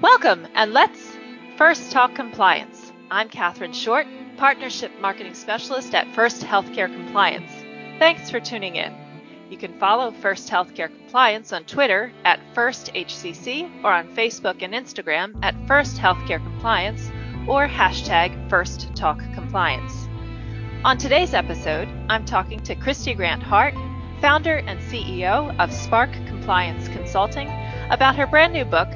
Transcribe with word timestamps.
Welcome, 0.00 0.48
and 0.54 0.72
let's 0.72 1.16
first 1.56 1.92
talk 1.92 2.14
compliance. 2.14 2.92
I'm 3.10 3.28
Katherine 3.28 3.72
Short, 3.72 4.06
Partnership 4.36 4.90
Marketing 5.00 5.34
Specialist 5.34 5.94
at 5.94 6.12
First 6.14 6.42
Healthcare 6.42 6.92
Compliance. 6.92 7.52
Thanks 7.98 8.30
for 8.30 8.40
tuning 8.40 8.76
in. 8.76 8.92
You 9.50 9.58
can 9.58 9.78
follow 9.78 10.10
First 10.10 10.48
Healthcare 10.48 10.88
Compliance 10.88 11.52
on 11.52 11.64
Twitter 11.64 12.12
at 12.24 12.40
FirstHCC 12.54 13.84
or 13.84 13.92
on 13.92 14.08
Facebook 14.16 14.62
and 14.62 14.72
Instagram 14.72 15.38
at 15.42 15.54
First 15.68 15.98
Healthcare 15.98 16.42
Compliance 16.42 17.10
or 17.46 17.68
hashtag 17.68 18.50
First 18.50 18.94
Talk 18.96 19.18
Compliance. 19.34 20.08
On 20.84 20.96
today's 20.96 21.34
episode, 21.34 21.88
I'm 22.08 22.24
talking 22.24 22.60
to 22.60 22.74
Kristy 22.74 23.14
Grant 23.14 23.42
Hart, 23.42 23.74
founder 24.20 24.56
and 24.56 24.80
CEO 24.80 25.54
of 25.60 25.72
Spark 25.72 26.10
Compliance 26.26 26.88
Consulting, 26.88 27.48
about 27.90 28.16
her 28.16 28.26
brand 28.26 28.52
new 28.52 28.64
book, 28.64 28.88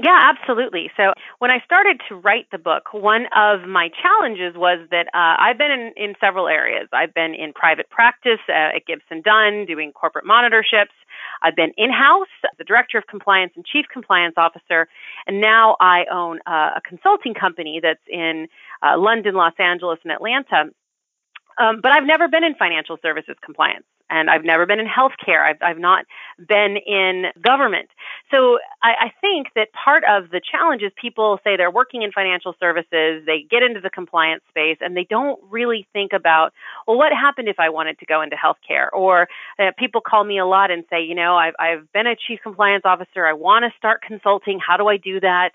Yeah, 0.00 0.30
absolutely. 0.32 0.92
So 0.96 1.12
when 1.40 1.50
I 1.50 1.58
started 1.64 2.00
to 2.08 2.14
write 2.14 2.46
the 2.52 2.58
book, 2.58 2.84
one 2.92 3.26
of 3.34 3.68
my 3.68 3.90
challenges 4.00 4.54
was 4.56 4.86
that 4.92 5.08
uh, 5.08 5.34
I've 5.42 5.58
been 5.58 5.72
in, 5.72 5.92
in 5.96 6.14
several 6.20 6.46
areas. 6.46 6.88
I've 6.92 7.12
been 7.12 7.34
in 7.34 7.52
private 7.52 7.90
practice 7.90 8.38
uh, 8.48 8.76
at 8.76 8.86
Gibson 8.86 9.22
Dunn 9.22 9.66
doing 9.66 9.90
corporate 9.90 10.24
monitorships. 10.24 10.94
I've 11.42 11.56
been 11.56 11.72
in 11.76 11.90
house, 11.90 12.28
the 12.58 12.64
director 12.64 12.96
of 12.96 13.08
compliance 13.08 13.54
and 13.56 13.66
chief 13.66 13.86
compliance 13.92 14.34
officer, 14.36 14.86
and 15.26 15.40
now 15.40 15.76
I 15.80 16.04
own 16.12 16.38
uh, 16.46 16.78
a 16.78 16.80
consulting 16.86 17.34
company 17.34 17.80
that's 17.82 18.06
in 18.08 18.46
uh, 18.84 18.96
London, 18.96 19.34
Los 19.34 19.54
Angeles, 19.58 19.98
and 20.04 20.12
Atlanta. 20.12 20.70
Um, 21.58 21.80
but 21.82 21.90
I've 21.90 22.06
never 22.06 22.28
been 22.28 22.44
in 22.44 22.54
financial 22.54 22.98
services 23.02 23.34
compliance 23.44 23.84
and 24.10 24.30
I've 24.30 24.44
never 24.44 24.66
been 24.66 24.80
in 24.80 24.86
healthcare. 24.86 25.44
I've, 25.44 25.58
I've 25.62 25.78
not 25.78 26.04
been 26.38 26.76
in 26.76 27.26
government. 27.42 27.88
So 28.30 28.58
I, 28.82 29.06
I 29.06 29.12
think 29.20 29.48
that 29.54 29.68
part 29.72 30.04
of 30.04 30.30
the 30.30 30.40
challenge 30.40 30.82
is 30.82 30.92
people 31.00 31.38
say 31.44 31.56
they're 31.56 31.70
working 31.70 32.02
in 32.02 32.12
financial 32.12 32.54
services, 32.60 33.24
they 33.26 33.46
get 33.50 33.62
into 33.62 33.80
the 33.80 33.90
compliance 33.90 34.42
space, 34.48 34.78
and 34.80 34.96
they 34.96 35.06
don't 35.08 35.40
really 35.50 35.86
think 35.92 36.12
about, 36.12 36.52
well, 36.86 36.96
what 36.96 37.12
happened 37.12 37.48
if 37.48 37.58
I 37.58 37.68
wanted 37.68 37.98
to 37.98 38.06
go 38.06 38.22
into 38.22 38.36
healthcare? 38.36 38.88
Or 38.92 39.28
uh, 39.58 39.72
people 39.78 40.00
call 40.00 40.24
me 40.24 40.38
a 40.38 40.46
lot 40.46 40.70
and 40.70 40.84
say, 40.90 41.02
you 41.02 41.14
know, 41.14 41.36
I've, 41.36 41.54
I've 41.58 41.92
been 41.92 42.06
a 42.06 42.16
chief 42.16 42.40
compliance 42.42 42.82
officer. 42.84 43.26
I 43.26 43.32
want 43.32 43.64
to 43.64 43.76
start 43.76 44.02
consulting. 44.02 44.58
How 44.64 44.76
do 44.76 44.88
I 44.88 44.96
do 44.96 45.20
that? 45.20 45.50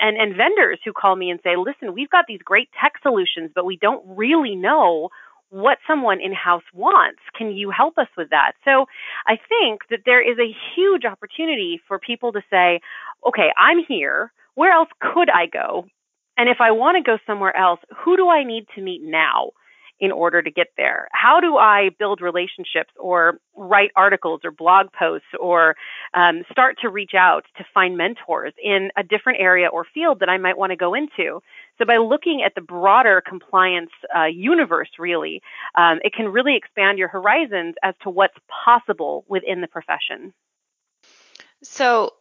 And, 0.00 0.16
and 0.16 0.36
vendors 0.36 0.78
who 0.84 0.92
call 0.92 1.16
me 1.16 1.30
and 1.30 1.40
say, 1.42 1.56
listen, 1.56 1.92
we've 1.92 2.10
got 2.10 2.26
these 2.26 2.40
great 2.42 2.68
tech 2.80 2.94
solutions, 3.02 3.50
but 3.54 3.64
we 3.64 3.76
don't 3.76 4.02
really 4.06 4.54
know 4.54 5.10
what 5.50 5.78
someone 5.86 6.20
in 6.20 6.32
house 6.32 6.64
wants. 6.74 7.20
Can 7.36 7.52
you 7.52 7.70
help 7.70 7.98
us 7.98 8.08
with 8.16 8.30
that? 8.30 8.52
So 8.64 8.86
I 9.26 9.36
think 9.48 9.82
that 9.90 10.00
there 10.04 10.20
is 10.20 10.38
a 10.38 10.54
huge 10.74 11.04
opportunity 11.04 11.80
for 11.88 11.98
people 11.98 12.32
to 12.32 12.42
say, 12.50 12.80
okay, 13.26 13.50
I'm 13.56 13.78
here. 13.86 14.32
Where 14.54 14.72
else 14.72 14.88
could 15.00 15.30
I 15.30 15.46
go? 15.46 15.86
And 16.36 16.48
if 16.48 16.58
I 16.60 16.70
want 16.70 16.96
to 16.96 17.02
go 17.02 17.18
somewhere 17.26 17.56
else, 17.56 17.80
who 18.04 18.16
do 18.16 18.28
I 18.28 18.44
need 18.44 18.66
to 18.74 18.82
meet 18.82 19.02
now? 19.02 19.50
in 20.00 20.12
order 20.12 20.42
to 20.42 20.50
get 20.50 20.68
there? 20.76 21.08
How 21.12 21.40
do 21.40 21.56
I 21.56 21.90
build 21.98 22.20
relationships 22.20 22.92
or 22.98 23.40
write 23.56 23.90
articles 23.96 24.40
or 24.44 24.50
blog 24.50 24.86
posts 24.96 25.26
or 25.38 25.74
um, 26.14 26.42
start 26.50 26.76
to 26.82 26.88
reach 26.88 27.12
out 27.18 27.44
to 27.56 27.64
find 27.74 27.96
mentors 27.96 28.52
in 28.62 28.90
a 28.96 29.02
different 29.02 29.40
area 29.40 29.68
or 29.68 29.84
field 29.92 30.20
that 30.20 30.28
I 30.28 30.38
might 30.38 30.56
want 30.56 30.70
to 30.70 30.76
go 30.76 30.94
into? 30.94 31.40
So, 31.78 31.84
by 31.84 31.98
looking 31.98 32.42
at 32.44 32.54
the 32.54 32.60
broader 32.60 33.22
compliance 33.26 33.90
uh, 34.14 34.24
universe, 34.24 34.90
really, 34.98 35.42
um, 35.76 36.00
it 36.02 36.12
can 36.12 36.28
really 36.28 36.56
expand 36.56 36.98
your 36.98 37.08
horizons 37.08 37.76
as 37.82 37.94
to 38.02 38.10
what's 38.10 38.36
possible 38.64 39.24
within 39.28 39.60
the 39.60 39.68
profession. 39.68 40.34
So, 41.62 42.14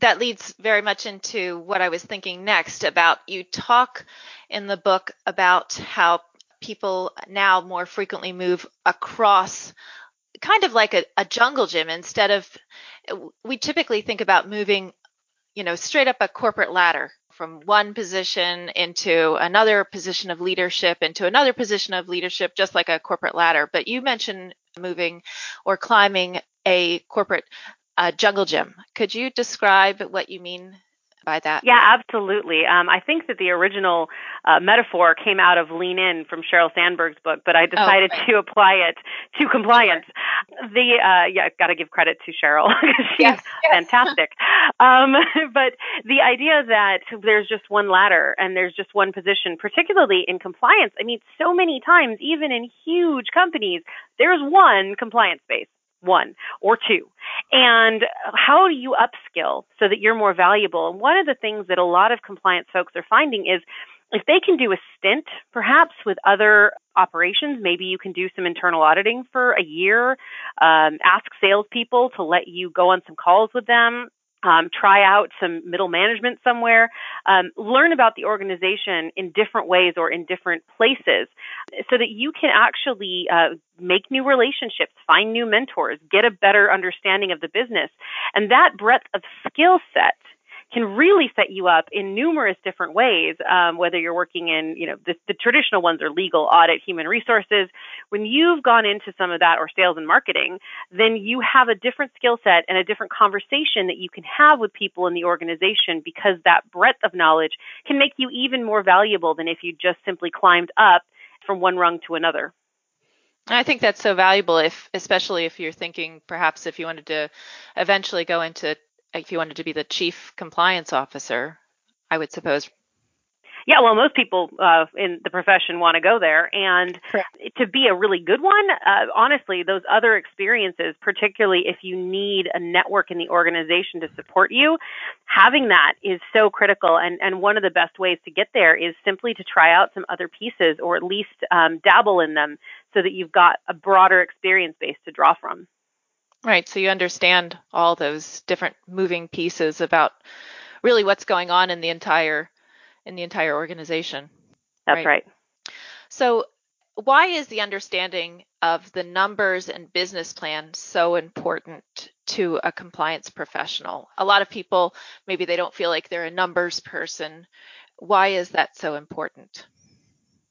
that 0.00 0.18
leads 0.18 0.54
very 0.58 0.82
much 0.82 1.06
into 1.06 1.58
what 1.58 1.80
I 1.80 1.88
was 1.88 2.04
thinking 2.04 2.44
next 2.44 2.84
about 2.84 3.18
you 3.26 3.44
talk 3.44 4.04
in 4.48 4.66
the 4.66 4.76
book 4.76 5.12
about 5.26 5.74
how 5.74 6.20
people 6.60 7.12
now 7.28 7.60
more 7.60 7.86
frequently 7.86 8.32
move 8.32 8.66
across 8.84 9.72
kind 10.40 10.64
of 10.64 10.72
like 10.72 10.94
a, 10.94 11.04
a 11.16 11.24
jungle 11.24 11.66
gym 11.66 11.88
instead 11.88 12.30
of 12.30 12.48
we 13.44 13.56
typically 13.58 14.02
think 14.02 14.20
about 14.20 14.48
moving 14.48 14.92
you 15.54 15.64
know 15.64 15.74
straight 15.74 16.08
up 16.08 16.16
a 16.20 16.28
corporate 16.28 16.72
ladder 16.72 17.10
from 17.40 17.62
one 17.64 17.94
position 17.94 18.68
into 18.76 19.34
another 19.36 19.82
position 19.82 20.30
of 20.30 20.42
leadership 20.42 20.98
into 21.00 21.26
another 21.26 21.54
position 21.54 21.94
of 21.94 22.06
leadership 22.06 22.52
just 22.54 22.74
like 22.74 22.90
a 22.90 22.98
corporate 23.00 23.34
ladder. 23.34 23.66
But 23.72 23.88
you 23.88 24.02
mentioned 24.02 24.54
moving 24.78 25.22
or 25.64 25.78
climbing 25.78 26.42
a 26.66 26.98
corporate 27.08 27.44
uh, 27.96 28.12
jungle 28.12 28.44
gym. 28.44 28.74
Could 28.94 29.14
you 29.14 29.30
describe 29.30 30.02
what 30.02 30.28
you 30.28 30.38
mean 30.38 30.76
by 31.24 31.40
that. 31.40 31.62
Yeah, 31.64 31.78
absolutely. 31.98 32.66
Um, 32.66 32.88
I 32.88 33.00
think 33.00 33.26
that 33.26 33.38
the 33.38 33.50
original 33.50 34.08
uh, 34.44 34.60
metaphor 34.60 35.14
came 35.14 35.40
out 35.40 35.58
of 35.58 35.70
Lean 35.70 35.98
In 35.98 36.24
from 36.28 36.42
Sheryl 36.42 36.70
Sandberg's 36.74 37.18
book, 37.22 37.40
but 37.44 37.56
I 37.56 37.64
oh, 37.64 37.66
decided 37.66 38.10
oh, 38.12 38.16
right. 38.16 38.26
to 38.28 38.38
apply 38.38 38.72
it 38.88 38.96
to 39.38 39.48
compliance. 39.48 40.06
Sure. 40.06 40.68
The 40.68 40.88
uh, 40.98 41.26
yeah, 41.32 41.48
got 41.58 41.68
to 41.68 41.74
give 41.74 41.90
credit 41.90 42.18
to 42.26 42.32
Sheryl 42.32 42.68
because 42.80 43.06
she's 43.16 43.20
yes, 43.20 43.42
yes. 43.62 43.72
fantastic. 43.90 44.32
um, 44.80 45.14
but 45.54 45.74
the 46.04 46.20
idea 46.20 46.62
that 46.66 47.00
there's 47.22 47.48
just 47.48 47.64
one 47.68 47.90
ladder 47.90 48.34
and 48.38 48.56
there's 48.56 48.74
just 48.74 48.94
one 48.94 49.12
position, 49.12 49.56
particularly 49.58 50.24
in 50.26 50.38
compliance. 50.38 50.92
I 51.00 51.04
mean, 51.04 51.20
so 51.38 51.54
many 51.54 51.80
times, 51.84 52.18
even 52.20 52.52
in 52.52 52.70
huge 52.84 53.26
companies, 53.32 53.82
there's 54.18 54.40
one 54.42 54.94
compliance 54.96 55.42
base 55.48 55.68
one 56.02 56.34
or 56.60 56.76
two. 56.76 57.08
And 57.52 58.02
how 58.34 58.68
do 58.68 58.74
you 58.74 58.94
upskill 58.94 59.64
so 59.78 59.88
that 59.88 59.98
you're 59.98 60.14
more 60.14 60.34
valuable? 60.34 60.90
And 60.90 61.00
one 61.00 61.16
of 61.16 61.26
the 61.26 61.34
things 61.34 61.66
that 61.68 61.78
a 61.78 61.84
lot 61.84 62.12
of 62.12 62.22
compliance 62.22 62.68
folks 62.72 62.92
are 62.94 63.04
finding 63.08 63.46
is 63.46 63.62
if 64.12 64.22
they 64.26 64.40
can 64.44 64.56
do 64.56 64.72
a 64.72 64.76
stint, 64.98 65.26
perhaps 65.52 65.94
with 66.04 66.18
other 66.26 66.72
operations, 66.96 67.58
maybe 67.60 67.84
you 67.84 67.98
can 67.98 68.12
do 68.12 68.28
some 68.34 68.46
internal 68.46 68.82
auditing 68.82 69.24
for 69.32 69.52
a 69.52 69.62
year, 69.62 70.12
um, 70.60 70.98
ask 71.04 71.26
salespeople 71.40 72.10
to 72.16 72.22
let 72.22 72.48
you 72.48 72.70
go 72.70 72.90
on 72.90 73.02
some 73.06 73.16
calls 73.16 73.50
with 73.54 73.66
them, 73.66 74.08
um, 74.42 74.70
try 74.72 75.04
out 75.04 75.30
some 75.40 75.68
middle 75.68 75.88
management 75.88 76.38
somewhere, 76.42 76.90
um, 77.26 77.50
learn 77.56 77.92
about 77.92 78.14
the 78.16 78.24
organization 78.24 79.10
in 79.16 79.32
different 79.32 79.68
ways 79.68 79.94
or 79.96 80.10
in 80.10 80.24
different 80.24 80.62
places 80.76 81.28
so 81.90 81.98
that 81.98 82.08
you 82.08 82.32
can 82.32 82.50
actually 82.54 83.26
uh, 83.32 83.54
make 83.78 84.10
new 84.10 84.24
relationships, 84.24 84.92
find 85.06 85.32
new 85.32 85.46
mentors, 85.46 85.98
get 86.10 86.24
a 86.24 86.30
better 86.30 86.72
understanding 86.72 87.32
of 87.32 87.40
the 87.40 87.48
business. 87.48 87.90
And 88.34 88.50
that 88.50 88.70
breadth 88.78 89.06
of 89.14 89.22
skill 89.48 89.78
set 89.92 90.16
can 90.72 90.84
really 90.84 91.30
set 91.34 91.50
you 91.50 91.68
up 91.68 91.88
in 91.92 92.14
numerous 92.14 92.56
different 92.64 92.94
ways. 92.94 93.36
Um, 93.48 93.76
whether 93.76 93.98
you're 93.98 94.14
working 94.14 94.48
in, 94.48 94.76
you 94.76 94.86
know, 94.86 94.96
the, 95.04 95.14
the 95.26 95.34
traditional 95.34 95.82
ones 95.82 96.00
are 96.02 96.10
legal, 96.10 96.42
audit, 96.42 96.80
human 96.84 97.06
resources. 97.06 97.68
When 98.10 98.24
you've 98.24 98.62
gone 98.62 98.86
into 98.86 99.12
some 99.18 99.30
of 99.30 99.40
that 99.40 99.58
or 99.58 99.68
sales 99.74 99.96
and 99.96 100.06
marketing, 100.06 100.58
then 100.90 101.16
you 101.16 101.40
have 101.40 101.68
a 101.68 101.74
different 101.74 102.12
skill 102.16 102.38
set 102.44 102.64
and 102.68 102.78
a 102.78 102.84
different 102.84 103.12
conversation 103.12 103.88
that 103.88 103.98
you 103.98 104.08
can 104.08 104.24
have 104.24 104.60
with 104.60 104.72
people 104.72 105.06
in 105.06 105.14
the 105.14 105.24
organization 105.24 106.02
because 106.04 106.36
that 106.44 106.70
breadth 106.70 107.02
of 107.04 107.14
knowledge 107.14 107.52
can 107.86 107.98
make 107.98 108.12
you 108.16 108.30
even 108.30 108.64
more 108.64 108.82
valuable 108.82 109.34
than 109.34 109.48
if 109.48 109.58
you 109.62 109.72
just 109.72 109.98
simply 110.04 110.30
climbed 110.30 110.70
up 110.76 111.02
from 111.46 111.60
one 111.60 111.76
rung 111.76 111.98
to 112.06 112.14
another. 112.14 112.52
I 113.48 113.64
think 113.64 113.80
that's 113.80 114.00
so 114.00 114.14
valuable 114.14 114.58
if 114.58 114.88
especially 114.94 115.44
if 115.44 115.58
you're 115.58 115.72
thinking 115.72 116.20
perhaps 116.26 116.66
if 116.66 116.78
you 116.78 116.86
wanted 116.86 117.06
to 117.06 117.30
eventually 117.76 118.24
go 118.24 118.42
into 118.42 118.76
if 119.14 119.32
you 119.32 119.38
wanted 119.38 119.56
to 119.56 119.64
be 119.64 119.72
the 119.72 119.84
chief 119.84 120.32
compliance 120.36 120.92
officer, 120.92 121.58
I 122.10 122.18
would 122.18 122.32
suppose. 122.32 122.70
Yeah, 123.66 123.80
well, 123.82 123.94
most 123.94 124.14
people 124.14 124.50
uh, 124.58 124.86
in 124.96 125.20
the 125.22 125.30
profession 125.30 125.80
want 125.80 125.94
to 125.96 126.00
go 126.00 126.18
there, 126.18 126.52
and 126.54 126.98
Correct. 127.10 127.38
to 127.58 127.66
be 127.66 127.86
a 127.88 127.94
really 127.94 128.18
good 128.18 128.40
one, 128.40 128.70
uh, 128.70 129.06
honestly, 129.14 129.62
those 129.62 129.82
other 129.90 130.16
experiences, 130.16 130.94
particularly 131.00 131.64
if 131.66 131.76
you 131.82 131.96
need 131.96 132.48
a 132.52 132.58
network 132.58 133.10
in 133.10 133.18
the 133.18 133.28
organization 133.28 134.00
to 134.00 134.08
support 134.16 134.50
you, 134.50 134.78
having 135.26 135.68
that 135.68 135.94
is 136.02 136.20
so 136.32 136.50
critical. 136.50 136.96
And 136.96 137.20
and 137.20 137.42
one 137.42 137.56
of 137.56 137.62
the 137.62 137.70
best 137.70 137.98
ways 137.98 138.18
to 138.24 138.30
get 138.30 138.48
there 138.54 138.74
is 138.74 138.94
simply 139.04 139.34
to 139.34 139.44
try 139.44 139.74
out 139.74 139.90
some 139.94 140.06
other 140.08 140.28
pieces, 140.28 140.78
or 140.82 140.96
at 140.96 141.02
least 141.02 141.28
um, 141.50 141.80
dabble 141.84 142.20
in 142.20 142.34
them, 142.34 142.58
so 142.94 143.02
that 143.02 143.12
you've 143.12 143.32
got 143.32 143.56
a 143.68 143.74
broader 143.74 144.22
experience 144.22 144.74
base 144.80 144.96
to 145.04 145.12
draw 145.12 145.34
from. 145.34 145.66
Right. 146.44 146.66
So 146.68 146.80
you 146.80 146.88
understand 146.88 147.58
all 147.72 147.96
those 147.96 148.40
different 148.42 148.76
moving 148.88 149.28
pieces 149.28 149.80
about 149.80 150.12
really 150.82 151.04
what's 151.04 151.24
going 151.24 151.50
on 151.50 151.70
in 151.70 151.80
the 151.80 151.90
entire 151.90 152.50
in 153.04 153.14
the 153.14 153.22
entire 153.22 153.54
organization. 153.54 154.30
That's 154.86 154.98
right. 154.98 155.06
right. 155.06 155.26
So 156.08 156.46
why 156.94 157.26
is 157.26 157.46
the 157.48 157.60
understanding 157.60 158.44
of 158.62 158.90
the 158.92 159.02
numbers 159.04 159.68
and 159.68 159.92
business 159.92 160.32
plan 160.32 160.74
so 160.74 161.14
important 161.14 162.10
to 162.26 162.60
a 162.62 162.72
compliance 162.72 163.30
professional? 163.30 164.08
A 164.18 164.24
lot 164.24 164.42
of 164.42 164.50
people 164.50 164.94
maybe 165.26 165.44
they 165.44 165.56
don't 165.56 165.74
feel 165.74 165.90
like 165.90 166.08
they're 166.08 166.26
a 166.26 166.30
numbers 166.30 166.80
person. 166.80 167.46
Why 167.98 168.28
is 168.28 168.50
that 168.50 168.76
so 168.76 168.94
important? 168.94 169.66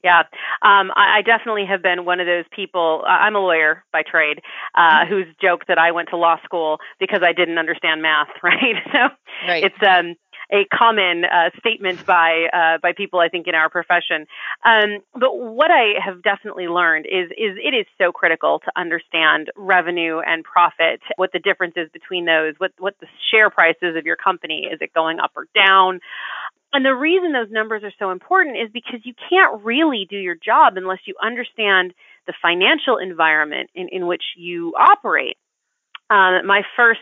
Yeah, 0.04 0.20
um, 0.62 0.92
I, 0.96 1.20
I 1.20 1.22
definitely 1.26 1.66
have 1.66 1.82
been 1.82 2.06
one 2.06 2.20
of 2.20 2.26
those 2.26 2.46
people. 2.56 3.04
Uh, 3.06 3.10
I'm 3.10 3.36
a 3.36 3.40
lawyer 3.40 3.84
by 3.92 4.04
trade, 4.04 4.40
uh, 4.76 4.82
mm-hmm. 4.82 5.10
who's 5.10 5.28
joked 5.42 5.68
that 5.68 5.78
I 5.78 5.92
went 5.92 6.10
to 6.10 6.18
law 6.18 6.38
school 6.44 6.80
because 7.00 7.22
I 7.22 7.34
didn't 7.34 7.58
understand 7.58 8.02
math. 8.02 8.28
Right, 8.42 8.76
so 8.92 9.00
right. 9.48 9.64
it's 9.64 9.76
um, 9.86 10.16
a 10.52 10.66
common 10.74 11.26
uh, 11.26 11.50
statement 11.60 12.06
by 12.06 12.48
uh, 12.54 12.78
by 12.82 12.94
people 12.94 13.20
I 13.20 13.30
think 13.30 13.48
in 13.48 13.56
our 13.56 13.70
profession. 13.70 14.26
Um, 14.66 15.00
but 15.14 15.38
what 15.38 15.70
I 15.72 16.00
have 16.04 16.24
definitely 16.24 16.68
learned 16.68 17.06
is 17.06 17.30
is 17.32 17.58
it 17.58 17.76
is 17.76 17.86
so 17.98 18.12
critical 18.12 18.60
to 18.60 18.72
understand 18.76 19.52
revenue 19.56 20.20
and 20.20 20.44
profit, 20.44 21.02
what 21.18 21.32
the 21.32 21.40
difference 21.40 21.74
is 21.76 21.90
between 21.92 22.26
those, 22.26 22.56
what 22.58 22.72
what 22.80 22.96
the 23.00 23.08
share 23.32 23.50
prices 23.50 23.96
of 23.96 24.06
your 24.06 24.16
company 24.16 24.68
is 24.72 24.80
it 24.82 24.94
going 24.94 25.20
up 25.20 25.32
or 25.36 25.46
down. 25.54 26.00
And 26.72 26.86
the 26.86 26.94
reason 26.94 27.34
those 27.34 27.52
numbers 27.52 27.84
are 27.84 27.94
so 27.98 28.12
important 28.12 28.58
is 28.58 28.70
because 28.72 29.00
you 29.04 29.14
can't 29.30 29.64
really 29.64 30.06
do 30.10 30.18
your 30.18 30.36
job 30.36 30.74
unless 30.78 31.00
you 31.06 31.16
understand 31.22 31.94
the 32.28 32.34
financial 32.42 32.98
environment 32.98 33.72
in, 33.74 33.90
in 33.90 34.06
which 34.06 34.24
you 34.38 34.74
operate. 34.78 35.38
Um, 36.12 36.46
my 36.46 36.64
first 36.76 37.02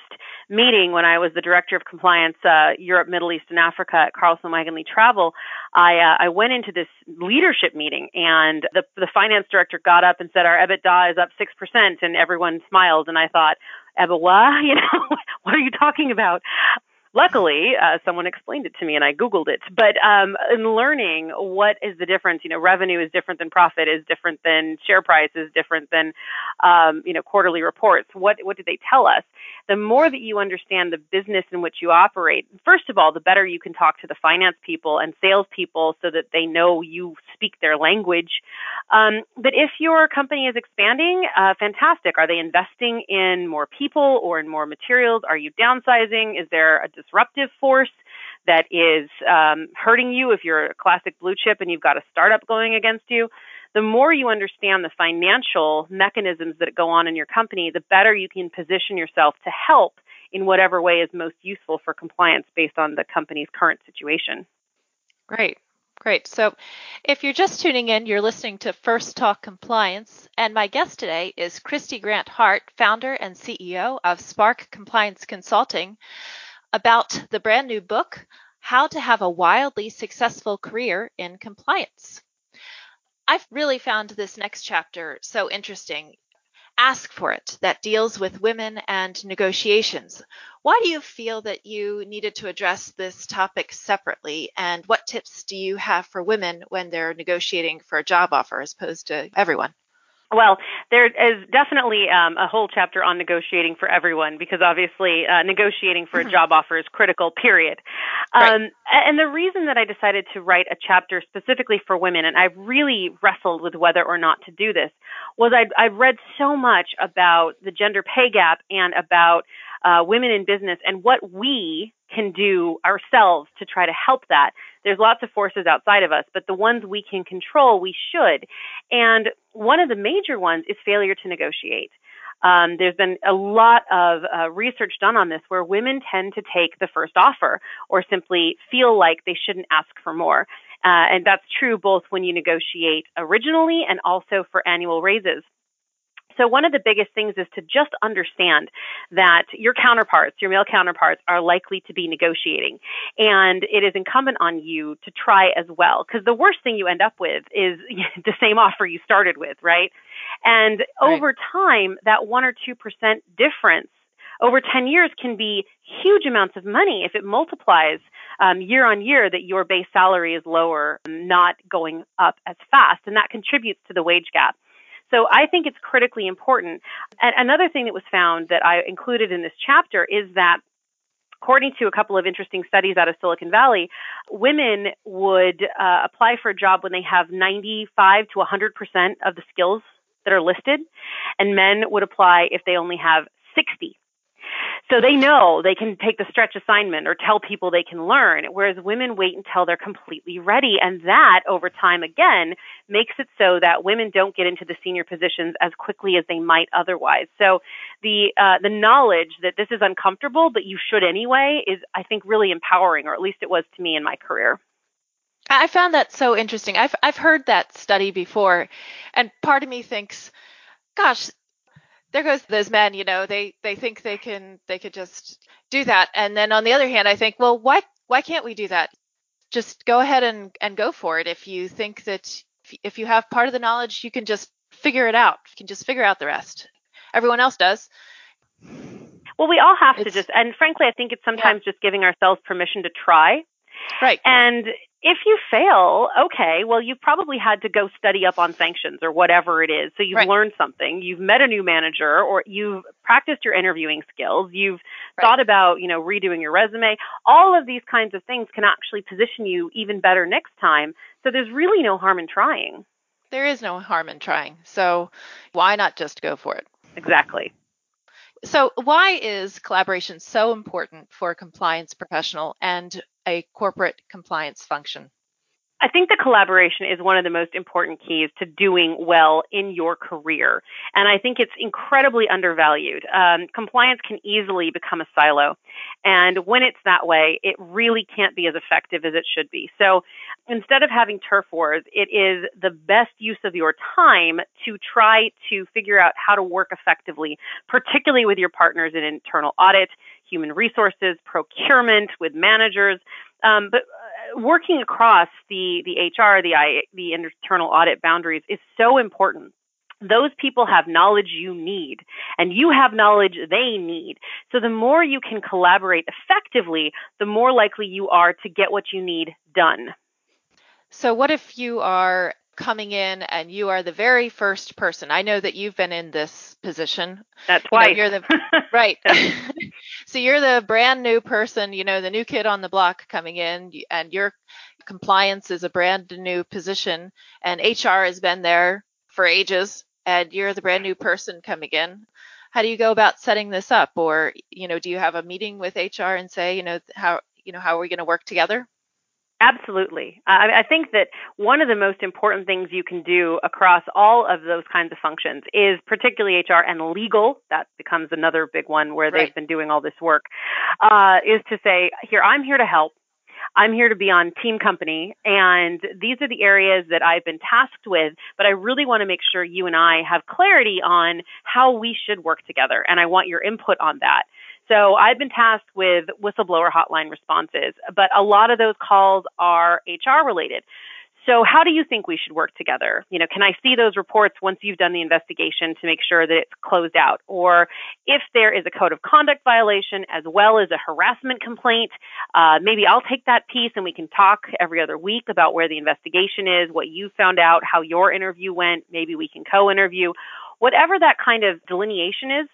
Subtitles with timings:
[0.50, 4.14] meeting when I was the director of compliance, uh, Europe, Middle East, and Africa at
[4.14, 5.34] Carlson Wagonlit Travel,
[5.74, 10.18] I uh, I went into this leadership meeting, and the the finance director got up
[10.20, 13.56] and said, "Our EBITDA is up six percent," and everyone smiled, and I thought,
[13.98, 14.64] "EBITDA?
[14.68, 16.42] You know, what are you talking about?"
[17.18, 19.62] Luckily, uh, someone explained it to me and I Googled it.
[19.76, 23.88] But um, in learning what is the difference, you know, revenue is different than profit,
[23.88, 26.14] is different than share price, is different than,
[26.64, 28.10] um, you know, quarterly reports.
[28.14, 29.24] What, what did they tell us?
[29.68, 33.20] The more that you understand the business in which you operate, first of all, the
[33.20, 36.82] better you can talk to the finance people and sales people so that they know
[36.82, 38.42] you speak their language.
[38.94, 42.18] Um, but if your company is expanding, uh, fantastic.
[42.18, 45.24] Are they investing in more people or in more materials?
[45.28, 46.40] Are you downsizing?
[46.40, 47.90] Is there a disruptive force
[48.46, 52.02] that is um, hurting you if you're a classic blue chip and you've got a
[52.12, 53.30] startup going against you.
[53.74, 58.16] The more you understand the financial mechanisms that go on in your company, the better
[58.16, 60.00] you can position yourself to help
[60.32, 64.46] in whatever way is most useful for compliance based on the company's current situation.
[65.28, 65.58] Great.
[66.00, 66.28] Great.
[66.28, 66.54] So,
[67.04, 71.34] if you're just tuning in, you're listening to First Talk Compliance, and my guest today
[71.36, 75.98] is Kristy Grant Hart, founder and CEO of Spark Compliance Consulting
[76.74, 78.26] about the brand new book,
[78.60, 82.22] How to Have a Wildly Successful Career in Compliance.
[83.28, 86.16] I've really found this next chapter so interesting.
[86.78, 90.22] Ask for It that deals with women and negotiations.
[90.62, 94.52] Why do you feel that you needed to address this topic separately?
[94.56, 98.62] And what tips do you have for women when they're negotiating for a job offer
[98.62, 99.74] as opposed to everyone?
[100.34, 100.58] Well,
[100.92, 106.08] there is definitely um, a whole chapter on negotiating for everyone because obviously uh, negotiating
[106.12, 106.28] for mm-hmm.
[106.28, 107.80] a job offer is critical, period.
[108.36, 108.54] Right.
[108.54, 112.36] Um, and the reason that I decided to write a chapter specifically for women, and
[112.36, 114.92] I really wrestled with whether or not to do this,
[115.38, 119.44] was I'd, I'd read so much about the gender pay gap and about
[119.86, 124.52] uh, women in business and what we can do ourselves to try to help that.
[124.84, 128.46] There's lots of forces outside of us, but the ones we can control, we should.
[128.92, 131.92] And one of the major ones is failure to negotiate.
[132.44, 136.42] Um, there's been a lot of uh, research done on this where women tend to
[136.42, 137.60] take the first offer
[137.90, 140.42] or simply feel like they shouldn't ask for more.
[140.86, 145.44] Uh, and that's true both when you negotiate originally and also for annual raises.
[146.38, 148.70] So one of the biggest things is to just understand
[149.12, 152.80] that your counterparts, your male counterparts, are likely to be negotiating.
[153.18, 156.06] And it is incumbent on you to try as well.
[156.08, 157.80] Because the worst thing you end up with is
[158.26, 159.92] the same offer you started with, right?
[160.46, 161.14] And right.
[161.14, 162.76] over time, that one or 2%
[163.38, 163.90] difference
[164.42, 165.66] over 10 years can be
[166.04, 168.00] huge amounts of money if it multiplies
[168.40, 173.02] um, year on year that your base salary is lower, not going up as fast.
[173.06, 174.56] And that contributes to the wage gap.
[175.12, 176.82] So I think it's critically important.
[177.22, 180.58] And another thing that was found that I included in this chapter is that
[181.42, 183.90] according to a couple of interesting studies out of Silicon Valley,
[184.30, 189.44] women would uh, apply for a job when they have 95 to 100% of the
[189.52, 189.82] skills
[190.26, 190.82] that are listed,
[191.40, 193.37] and men would apply if they only have 60
[194.90, 198.46] so they know they can take the stretch assignment or tell people they can learn,
[198.46, 200.78] whereas women wait until they're completely ready.
[200.82, 202.56] And that over time again
[202.88, 206.40] makes it so that women don't get into the senior positions as quickly as they
[206.40, 207.28] might otherwise.
[207.38, 207.60] So
[208.02, 212.24] the, uh, the knowledge that this is uncomfortable, but you should anyway is, I think,
[212.26, 214.60] really empowering, or at least it was to me in my career.
[215.50, 216.76] I found that so interesting.
[216.76, 218.68] I've I've heard that study before,
[219.14, 220.30] and part of me thinks,
[220.98, 221.30] gosh,
[222.18, 225.84] there goes those men you know they they think they can they could just do
[225.84, 226.10] that.
[226.16, 228.90] And then on the other hand i think well why why can't we do that?
[229.52, 231.28] Just go ahead and and go for it.
[231.28, 232.44] If you think that
[232.84, 235.38] if you have part of the knowledge you can just figure it out.
[235.50, 236.68] You can just figure out the rest.
[237.14, 237.88] Everyone else does.
[238.64, 241.72] Well we all have it's, to just and frankly i think it's sometimes yeah.
[241.72, 243.44] just giving ourselves permission to try.
[244.02, 244.20] Right.
[244.26, 244.66] And
[245.02, 249.12] if you fail, okay, well, you've probably had to go study up on sanctions or
[249.12, 249.92] whatever it is.
[249.96, 250.28] So you've right.
[250.28, 251.02] learned something.
[251.02, 254.50] You've met a new manager or you've practiced your interviewing skills.
[254.54, 254.80] You've
[255.18, 255.24] right.
[255.24, 256.98] thought about, you know, redoing your resume.
[257.26, 260.94] All of these kinds of things can actually position you even better next time.
[261.24, 262.84] So there's really no harm in trying.
[263.30, 264.58] There is no harm in trying.
[264.64, 265.12] So
[265.52, 266.66] why not just go for it?
[266.96, 267.54] Exactly.
[268.46, 275.12] So, why is collaboration so important for a compliance professional and a corporate compliance function?
[275.80, 279.72] I think the collaboration is one of the most important keys to doing well in
[279.72, 280.64] your career.
[280.96, 283.06] And I think it's incredibly undervalued.
[283.14, 285.56] Um, compliance can easily become a silo.
[286.04, 289.70] And when it's that way, it really can't be as effective as it should be.
[289.78, 290.04] So
[290.48, 295.30] instead of having turf wars, it is the best use of your time to try
[295.52, 299.90] to figure out how to work effectively, particularly with your partners in internal audit,
[300.28, 303.00] human resources, procurement, with managers.
[303.44, 303.82] Um, but
[304.36, 309.54] working across the, the HR, the, I, the internal audit boundaries is so important
[310.00, 311.98] those people have knowledge you need
[312.38, 314.18] and you have knowledge they need.
[314.52, 318.94] So the more you can collaborate effectively, the more likely you are to get what
[318.94, 319.96] you need done.
[320.92, 325.12] So what if you are coming in and you are the very first person.
[325.12, 327.24] I know that you've been in this position.
[327.48, 328.24] That's why you are the
[328.74, 328.98] right.
[330.08, 333.38] so you're the brand new person, you know, the new kid on the block coming
[333.38, 334.34] in, and your
[334.86, 337.12] compliance is a brand new position,
[337.44, 342.08] and HR has been there for ages, and you're the brand new person coming in.
[342.52, 345.24] How do you go about setting this up, or you know, do you have a
[345.24, 348.06] meeting with HR and say, you know, how you know how are we going to
[348.06, 348.68] work together?
[349.40, 350.22] Absolutely.
[350.26, 354.26] I, I think that one of the most important things you can do across all
[354.28, 357.42] of those kinds of functions is particularly HR and legal.
[357.52, 359.26] That becomes another big one where right.
[359.26, 360.26] they've been doing all this work.
[360.82, 362.94] Uh, is to say, here I'm here to help.
[363.56, 367.40] I'm here to be on team company, and these are the areas that I've been
[367.40, 371.22] tasked with, but I really want to make sure you and I have clarity on
[371.44, 374.24] how we should work together, and I want your input on that.
[374.68, 379.82] So I've been tasked with whistleblower hotline responses, but a lot of those calls are
[379.88, 380.64] HR related.
[381.28, 383.06] So, how do you think we should work together?
[383.10, 386.26] You know, can I see those reports once you've done the investigation to make sure
[386.26, 387.20] that it's closed out?
[387.28, 387.68] Or
[388.06, 391.92] if there is a code of conduct violation as well as a harassment complaint,
[392.34, 395.68] uh, maybe I'll take that piece and we can talk every other week about where
[395.68, 398.86] the investigation is, what you found out, how your interview went.
[398.90, 400.14] Maybe we can co interview.
[400.60, 402.48] Whatever that kind of delineation is,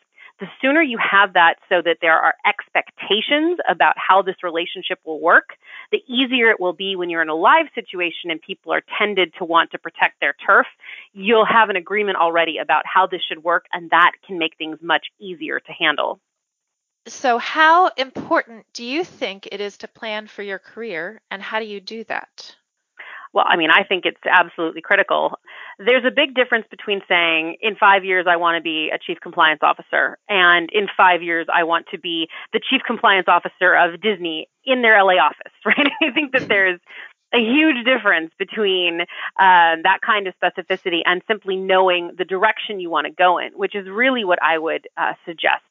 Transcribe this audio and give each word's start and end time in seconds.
the 0.43 0.49
sooner 0.61 0.81
you 0.81 0.97
have 0.97 1.33
that 1.33 1.55
so 1.69 1.81
that 1.81 1.99
there 2.01 2.19
are 2.19 2.35
expectations 2.45 3.59
about 3.69 3.95
how 3.95 4.21
this 4.21 4.35
relationship 4.43 4.99
will 5.05 5.21
work, 5.21 5.51
the 5.89 6.03
easier 6.05 6.49
it 6.49 6.59
will 6.59 6.73
be 6.73 6.97
when 6.97 7.09
you're 7.09 7.21
in 7.21 7.29
a 7.29 7.35
live 7.35 7.67
situation 7.73 8.29
and 8.29 8.41
people 8.41 8.73
are 8.73 8.81
tended 8.99 9.33
to 9.37 9.45
want 9.45 9.71
to 9.71 9.77
protect 9.77 10.19
their 10.19 10.35
turf. 10.45 10.67
You'll 11.13 11.45
have 11.45 11.69
an 11.69 11.77
agreement 11.77 12.17
already 12.17 12.57
about 12.57 12.83
how 12.85 13.07
this 13.07 13.21
should 13.25 13.41
work, 13.41 13.67
and 13.71 13.89
that 13.91 14.11
can 14.27 14.37
make 14.37 14.57
things 14.57 14.79
much 14.81 15.05
easier 15.17 15.61
to 15.61 15.71
handle. 15.71 16.19
So, 17.07 17.37
how 17.37 17.87
important 17.95 18.65
do 18.73 18.83
you 18.83 19.05
think 19.05 19.47
it 19.49 19.61
is 19.61 19.77
to 19.77 19.87
plan 19.87 20.27
for 20.27 20.43
your 20.43 20.59
career, 20.59 21.21
and 21.31 21.41
how 21.41 21.59
do 21.59 21.65
you 21.65 21.79
do 21.79 22.03
that? 22.05 22.53
Well, 23.33 23.45
I 23.47 23.57
mean, 23.57 23.71
I 23.71 23.83
think 23.83 24.05
it's 24.05 24.21
absolutely 24.29 24.81
critical. 24.81 25.39
There's 25.79 26.05
a 26.05 26.11
big 26.11 26.35
difference 26.35 26.65
between 26.69 27.01
saying, 27.07 27.57
in 27.61 27.75
five 27.75 28.05
years, 28.05 28.27
I 28.29 28.35
want 28.35 28.57
to 28.57 28.61
be 28.61 28.91
a 28.93 28.99
chief 28.99 29.19
compliance 29.21 29.61
officer, 29.63 30.19
and 30.29 30.69
in 30.71 30.87
five 30.95 31.23
years, 31.23 31.47
I 31.51 31.63
want 31.63 31.87
to 31.91 31.99
be 31.99 32.29
the 32.53 32.59
chief 32.59 32.81
compliance 32.85 33.25
officer 33.27 33.73
of 33.73 33.99
Disney 33.99 34.47
in 34.65 34.83
their 34.83 35.03
LA 35.03 35.15
office, 35.15 35.51
right? 35.65 35.89
I 36.01 36.11
think 36.11 36.33
that 36.33 36.47
there's 36.47 36.79
a 37.33 37.39
huge 37.39 37.83
difference 37.83 38.31
between 38.37 39.01
uh, 39.01 39.75
that 39.81 39.99
kind 40.05 40.27
of 40.27 40.35
specificity 40.39 40.99
and 41.03 41.23
simply 41.27 41.55
knowing 41.55 42.11
the 42.15 42.25
direction 42.25 42.79
you 42.79 42.91
want 42.91 43.07
to 43.07 43.11
go 43.11 43.39
in, 43.39 43.49
which 43.53 43.73
is 43.73 43.87
really 43.89 44.23
what 44.23 44.37
I 44.43 44.59
would 44.59 44.87
uh, 44.95 45.13
suggest. 45.25 45.63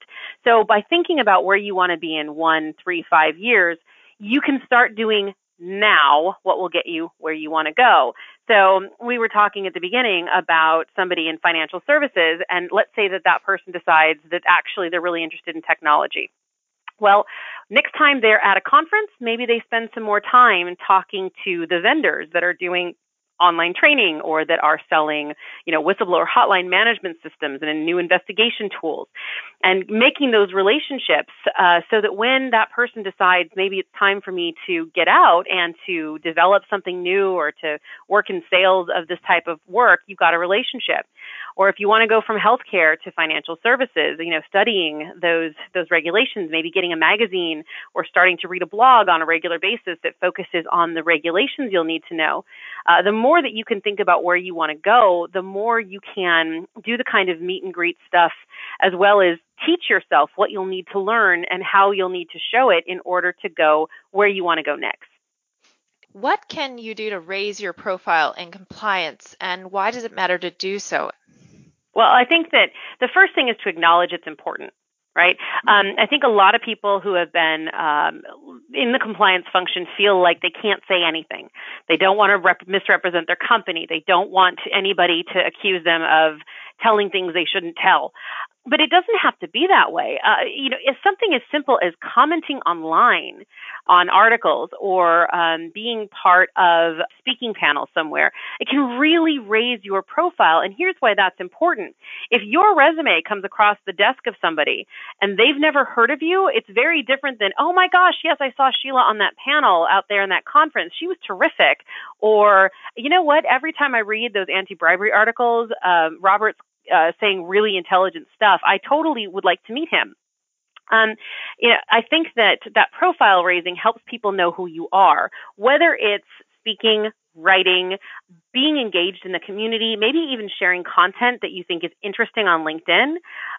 So, 0.42 0.64
by 0.64 0.82
thinking 0.90 1.20
about 1.20 1.44
where 1.44 1.56
you 1.56 1.76
want 1.76 1.92
to 1.92 1.98
be 1.98 2.16
in 2.16 2.34
one, 2.34 2.74
three, 2.82 3.04
five 3.08 3.38
years, 3.38 3.78
you 4.18 4.40
can 4.40 4.60
start 4.66 4.96
doing 4.96 5.34
now 5.62 6.36
what 6.42 6.58
will 6.58 6.68
get 6.68 6.86
you 6.86 7.10
where 7.18 7.32
you 7.32 7.50
want 7.50 7.68
to 7.68 7.74
go. 7.74 8.14
So 8.48 8.88
we 9.04 9.18
were 9.18 9.28
talking 9.28 9.66
at 9.66 9.74
the 9.74 9.80
beginning 9.80 10.26
about 10.34 10.84
somebody 10.96 11.28
in 11.28 11.38
financial 11.38 11.80
services, 11.86 12.42
and 12.50 12.68
let's 12.72 12.90
say 12.96 13.08
that 13.08 13.22
that 13.24 13.44
person 13.44 13.72
decides 13.72 14.18
that 14.30 14.42
actually 14.46 14.88
they're 14.90 15.00
really 15.00 15.22
interested 15.22 15.54
in 15.54 15.62
technology. 15.62 16.30
Well, 16.98 17.26
next 17.70 17.92
time 17.96 18.20
they're 18.20 18.44
at 18.44 18.56
a 18.56 18.60
conference, 18.60 19.10
maybe 19.20 19.46
they 19.46 19.62
spend 19.64 19.90
some 19.94 20.02
more 20.02 20.20
time 20.20 20.76
talking 20.86 21.30
to 21.44 21.66
the 21.66 21.80
vendors 21.80 22.28
that 22.32 22.44
are 22.44 22.54
doing 22.54 22.94
online 23.42 23.74
training 23.78 24.20
or 24.22 24.44
that 24.44 24.62
are 24.62 24.78
selling, 24.88 25.34
you 25.66 25.72
know, 25.72 25.82
whistleblower 25.82 26.24
hotline 26.24 26.70
management 26.70 27.16
systems 27.22 27.58
and 27.62 27.84
new 27.84 27.98
investigation 27.98 28.70
tools, 28.80 29.08
and 29.62 29.84
making 29.88 30.30
those 30.30 30.52
relationships 30.52 31.32
uh, 31.58 31.80
so 31.90 32.00
that 32.00 32.14
when 32.16 32.50
that 32.50 32.70
person 32.74 33.02
decides 33.02 33.50
maybe 33.56 33.78
it's 33.78 33.88
time 33.98 34.20
for 34.20 34.30
me 34.30 34.54
to 34.66 34.90
get 34.94 35.08
out 35.08 35.44
and 35.50 35.74
to 35.86 36.18
develop 36.20 36.62
something 36.70 37.02
new 37.02 37.30
or 37.32 37.50
to 37.50 37.78
work 38.08 38.30
in 38.30 38.42
sales 38.50 38.88
of 38.94 39.08
this 39.08 39.18
type 39.26 39.44
of 39.48 39.58
work, 39.68 40.00
you've 40.06 40.18
got 40.18 40.34
a 40.34 40.38
relationship. 40.38 41.06
Or 41.56 41.68
if 41.68 41.76
you 41.78 41.88
want 41.88 42.02
to 42.02 42.08
go 42.08 42.22
from 42.24 42.38
healthcare 42.38 43.00
to 43.02 43.10
financial 43.12 43.58
services, 43.62 44.18
you 44.18 44.30
know, 44.30 44.40
studying 44.48 45.12
those 45.20 45.52
those 45.74 45.86
regulations, 45.90 46.48
maybe 46.50 46.70
getting 46.70 46.92
a 46.92 46.96
magazine 46.96 47.64
or 47.94 48.04
starting 48.04 48.38
to 48.42 48.48
read 48.48 48.62
a 48.62 48.66
blog 48.66 49.08
on 49.08 49.22
a 49.22 49.26
regular 49.26 49.58
basis 49.58 49.98
that 50.02 50.14
focuses 50.20 50.64
on 50.70 50.94
the 50.94 51.02
regulations 51.02 51.70
you'll 51.70 51.84
need 51.84 52.02
to 52.08 52.16
know. 52.16 52.44
Uh, 52.86 53.02
the 53.02 53.12
more 53.12 53.40
that 53.40 53.52
you 53.52 53.64
can 53.64 53.80
think 53.80 54.00
about 54.00 54.24
where 54.24 54.36
you 54.36 54.54
want 54.54 54.70
to 54.70 54.78
go, 54.78 55.28
the 55.32 55.42
more 55.42 55.78
you 55.78 56.00
can 56.14 56.66
do 56.84 56.96
the 56.96 57.04
kind 57.04 57.28
of 57.28 57.40
meet 57.40 57.62
and 57.62 57.74
greet 57.74 57.96
stuff 58.08 58.32
as 58.80 58.92
well 58.96 59.20
as 59.20 59.38
teach 59.66 59.84
yourself 59.88 60.30
what 60.36 60.50
you'll 60.50 60.66
need 60.66 60.86
to 60.92 60.98
learn 60.98 61.44
and 61.50 61.62
how 61.62 61.90
you'll 61.90 62.08
need 62.08 62.28
to 62.32 62.38
show 62.52 62.70
it 62.70 62.84
in 62.86 63.00
order 63.04 63.34
to 63.42 63.48
go 63.48 63.88
where 64.10 64.28
you 64.28 64.42
want 64.42 64.58
to 64.58 64.64
go 64.64 64.74
next. 64.74 65.11
What 66.12 66.48
can 66.48 66.78
you 66.78 66.94
do 66.94 67.10
to 67.10 67.20
raise 67.20 67.60
your 67.60 67.72
profile 67.72 68.32
in 68.32 68.50
compliance, 68.50 69.34
and 69.40 69.70
why 69.70 69.90
does 69.90 70.04
it 70.04 70.14
matter 70.14 70.38
to 70.38 70.50
do 70.50 70.78
so? 70.78 71.10
Well, 71.94 72.08
I 72.08 72.24
think 72.24 72.50
that 72.52 72.70
the 73.00 73.08
first 73.12 73.34
thing 73.34 73.48
is 73.48 73.56
to 73.62 73.68
acknowledge 73.68 74.12
it's 74.12 74.26
important 74.26 74.72
right? 75.14 75.36
Um, 75.68 75.92
I 75.98 76.06
think 76.06 76.22
a 76.24 76.28
lot 76.28 76.54
of 76.54 76.62
people 76.62 77.00
who 77.00 77.14
have 77.14 77.32
been 77.32 77.68
um, 77.76 78.22
in 78.72 78.92
the 78.92 78.98
compliance 78.98 79.44
function 79.52 79.86
feel 79.96 80.20
like 80.20 80.40
they 80.40 80.50
can't 80.50 80.80
say 80.88 81.04
anything. 81.06 81.50
They 81.88 81.96
don't 81.96 82.16
want 82.16 82.30
to 82.30 82.38
rep- 82.38 82.66
misrepresent 82.66 83.26
their 83.26 83.36
company. 83.36 83.86
They 83.88 84.02
don't 84.06 84.30
want 84.30 84.60
anybody 84.72 85.24
to 85.34 85.38
accuse 85.44 85.84
them 85.84 86.00
of 86.02 86.40
telling 86.82 87.10
things 87.10 87.34
they 87.34 87.44
shouldn't 87.44 87.76
tell. 87.76 88.12
But 88.64 88.80
it 88.80 88.90
doesn't 88.90 89.18
have 89.22 89.38
to 89.40 89.48
be 89.48 89.66
that 89.68 89.92
way. 89.92 90.18
Uh, 90.24 90.46
you 90.48 90.70
know, 90.70 90.78
if 90.82 90.96
something 91.04 91.34
as 91.34 91.42
simple 91.50 91.78
as 91.84 91.92
commenting 92.00 92.58
online 92.64 93.44
on 93.86 94.08
articles 94.08 94.70
or 94.80 95.32
um, 95.34 95.70
being 95.74 96.08
part 96.22 96.50
of 96.56 96.96
speaking 97.18 97.54
panel 97.58 97.88
somewhere, 97.94 98.32
it 98.60 98.68
can 98.68 98.98
really 98.98 99.38
raise 99.38 99.80
your 99.82 100.02
profile. 100.02 100.60
And 100.60 100.74
here's 100.76 100.94
why 101.00 101.14
that's 101.16 101.40
important. 101.40 101.96
If 102.30 102.42
your 102.44 102.76
resume 102.76 103.22
comes 103.26 103.44
across 103.44 103.76
the 103.86 103.92
desk 103.92 104.26
of 104.26 104.34
somebody 104.40 104.86
and 105.20 105.38
they've 105.38 105.58
never 105.58 105.84
heard 105.84 106.10
of 106.10 106.22
you, 106.22 106.50
it's 106.52 106.68
very 106.72 107.02
different 107.02 107.38
than, 107.38 107.50
oh 107.58 107.72
my 107.72 107.88
gosh, 107.90 108.14
yes, 108.22 108.36
I 108.40 108.52
saw 108.56 108.70
Sheila 108.70 109.00
on 109.00 109.18
that 109.18 109.34
panel 109.44 109.86
out 109.90 110.04
there 110.08 110.22
in 110.22 110.30
that 110.30 110.44
conference. 110.44 110.92
She 110.98 111.06
was 111.06 111.16
terrific. 111.26 111.84
Or, 112.20 112.70
you 112.96 113.10
know 113.10 113.22
what? 113.22 113.44
Every 113.44 113.72
time 113.72 113.94
I 113.94 114.00
read 114.00 114.32
those 114.32 114.46
anti 114.54 114.74
bribery 114.74 115.12
articles, 115.12 115.70
um, 115.84 116.18
Robert's 116.20 116.58
uh, 116.92 117.12
saying 117.20 117.44
really 117.44 117.76
intelligent 117.76 118.26
stuff. 118.34 118.60
I 118.64 118.78
totally 118.78 119.26
would 119.26 119.44
like 119.44 119.62
to 119.64 119.72
meet 119.72 119.88
him. 119.90 120.14
Um, 120.90 121.14
you 121.58 121.70
know, 121.70 121.76
I 121.90 122.02
think 122.02 122.28
that 122.36 122.58
that 122.74 122.88
profile 122.96 123.44
raising 123.44 123.76
helps 123.76 124.02
people 124.06 124.32
know 124.32 124.50
who 124.50 124.66
you 124.66 124.88
are, 124.92 125.30
whether 125.56 125.96
it's 125.98 126.24
speaking, 126.58 127.10
writing, 127.34 127.96
being 128.52 128.78
engaged 128.78 129.24
in 129.24 129.32
the 129.32 129.40
community, 129.40 129.96
maybe 129.96 130.18
even 130.32 130.48
sharing 130.58 130.84
content 130.84 131.40
that 131.42 131.50
you 131.50 131.64
think 131.66 131.82
is 131.82 131.90
interesting 132.02 132.46
on 132.46 132.64
LinkedIn. 132.64 133.14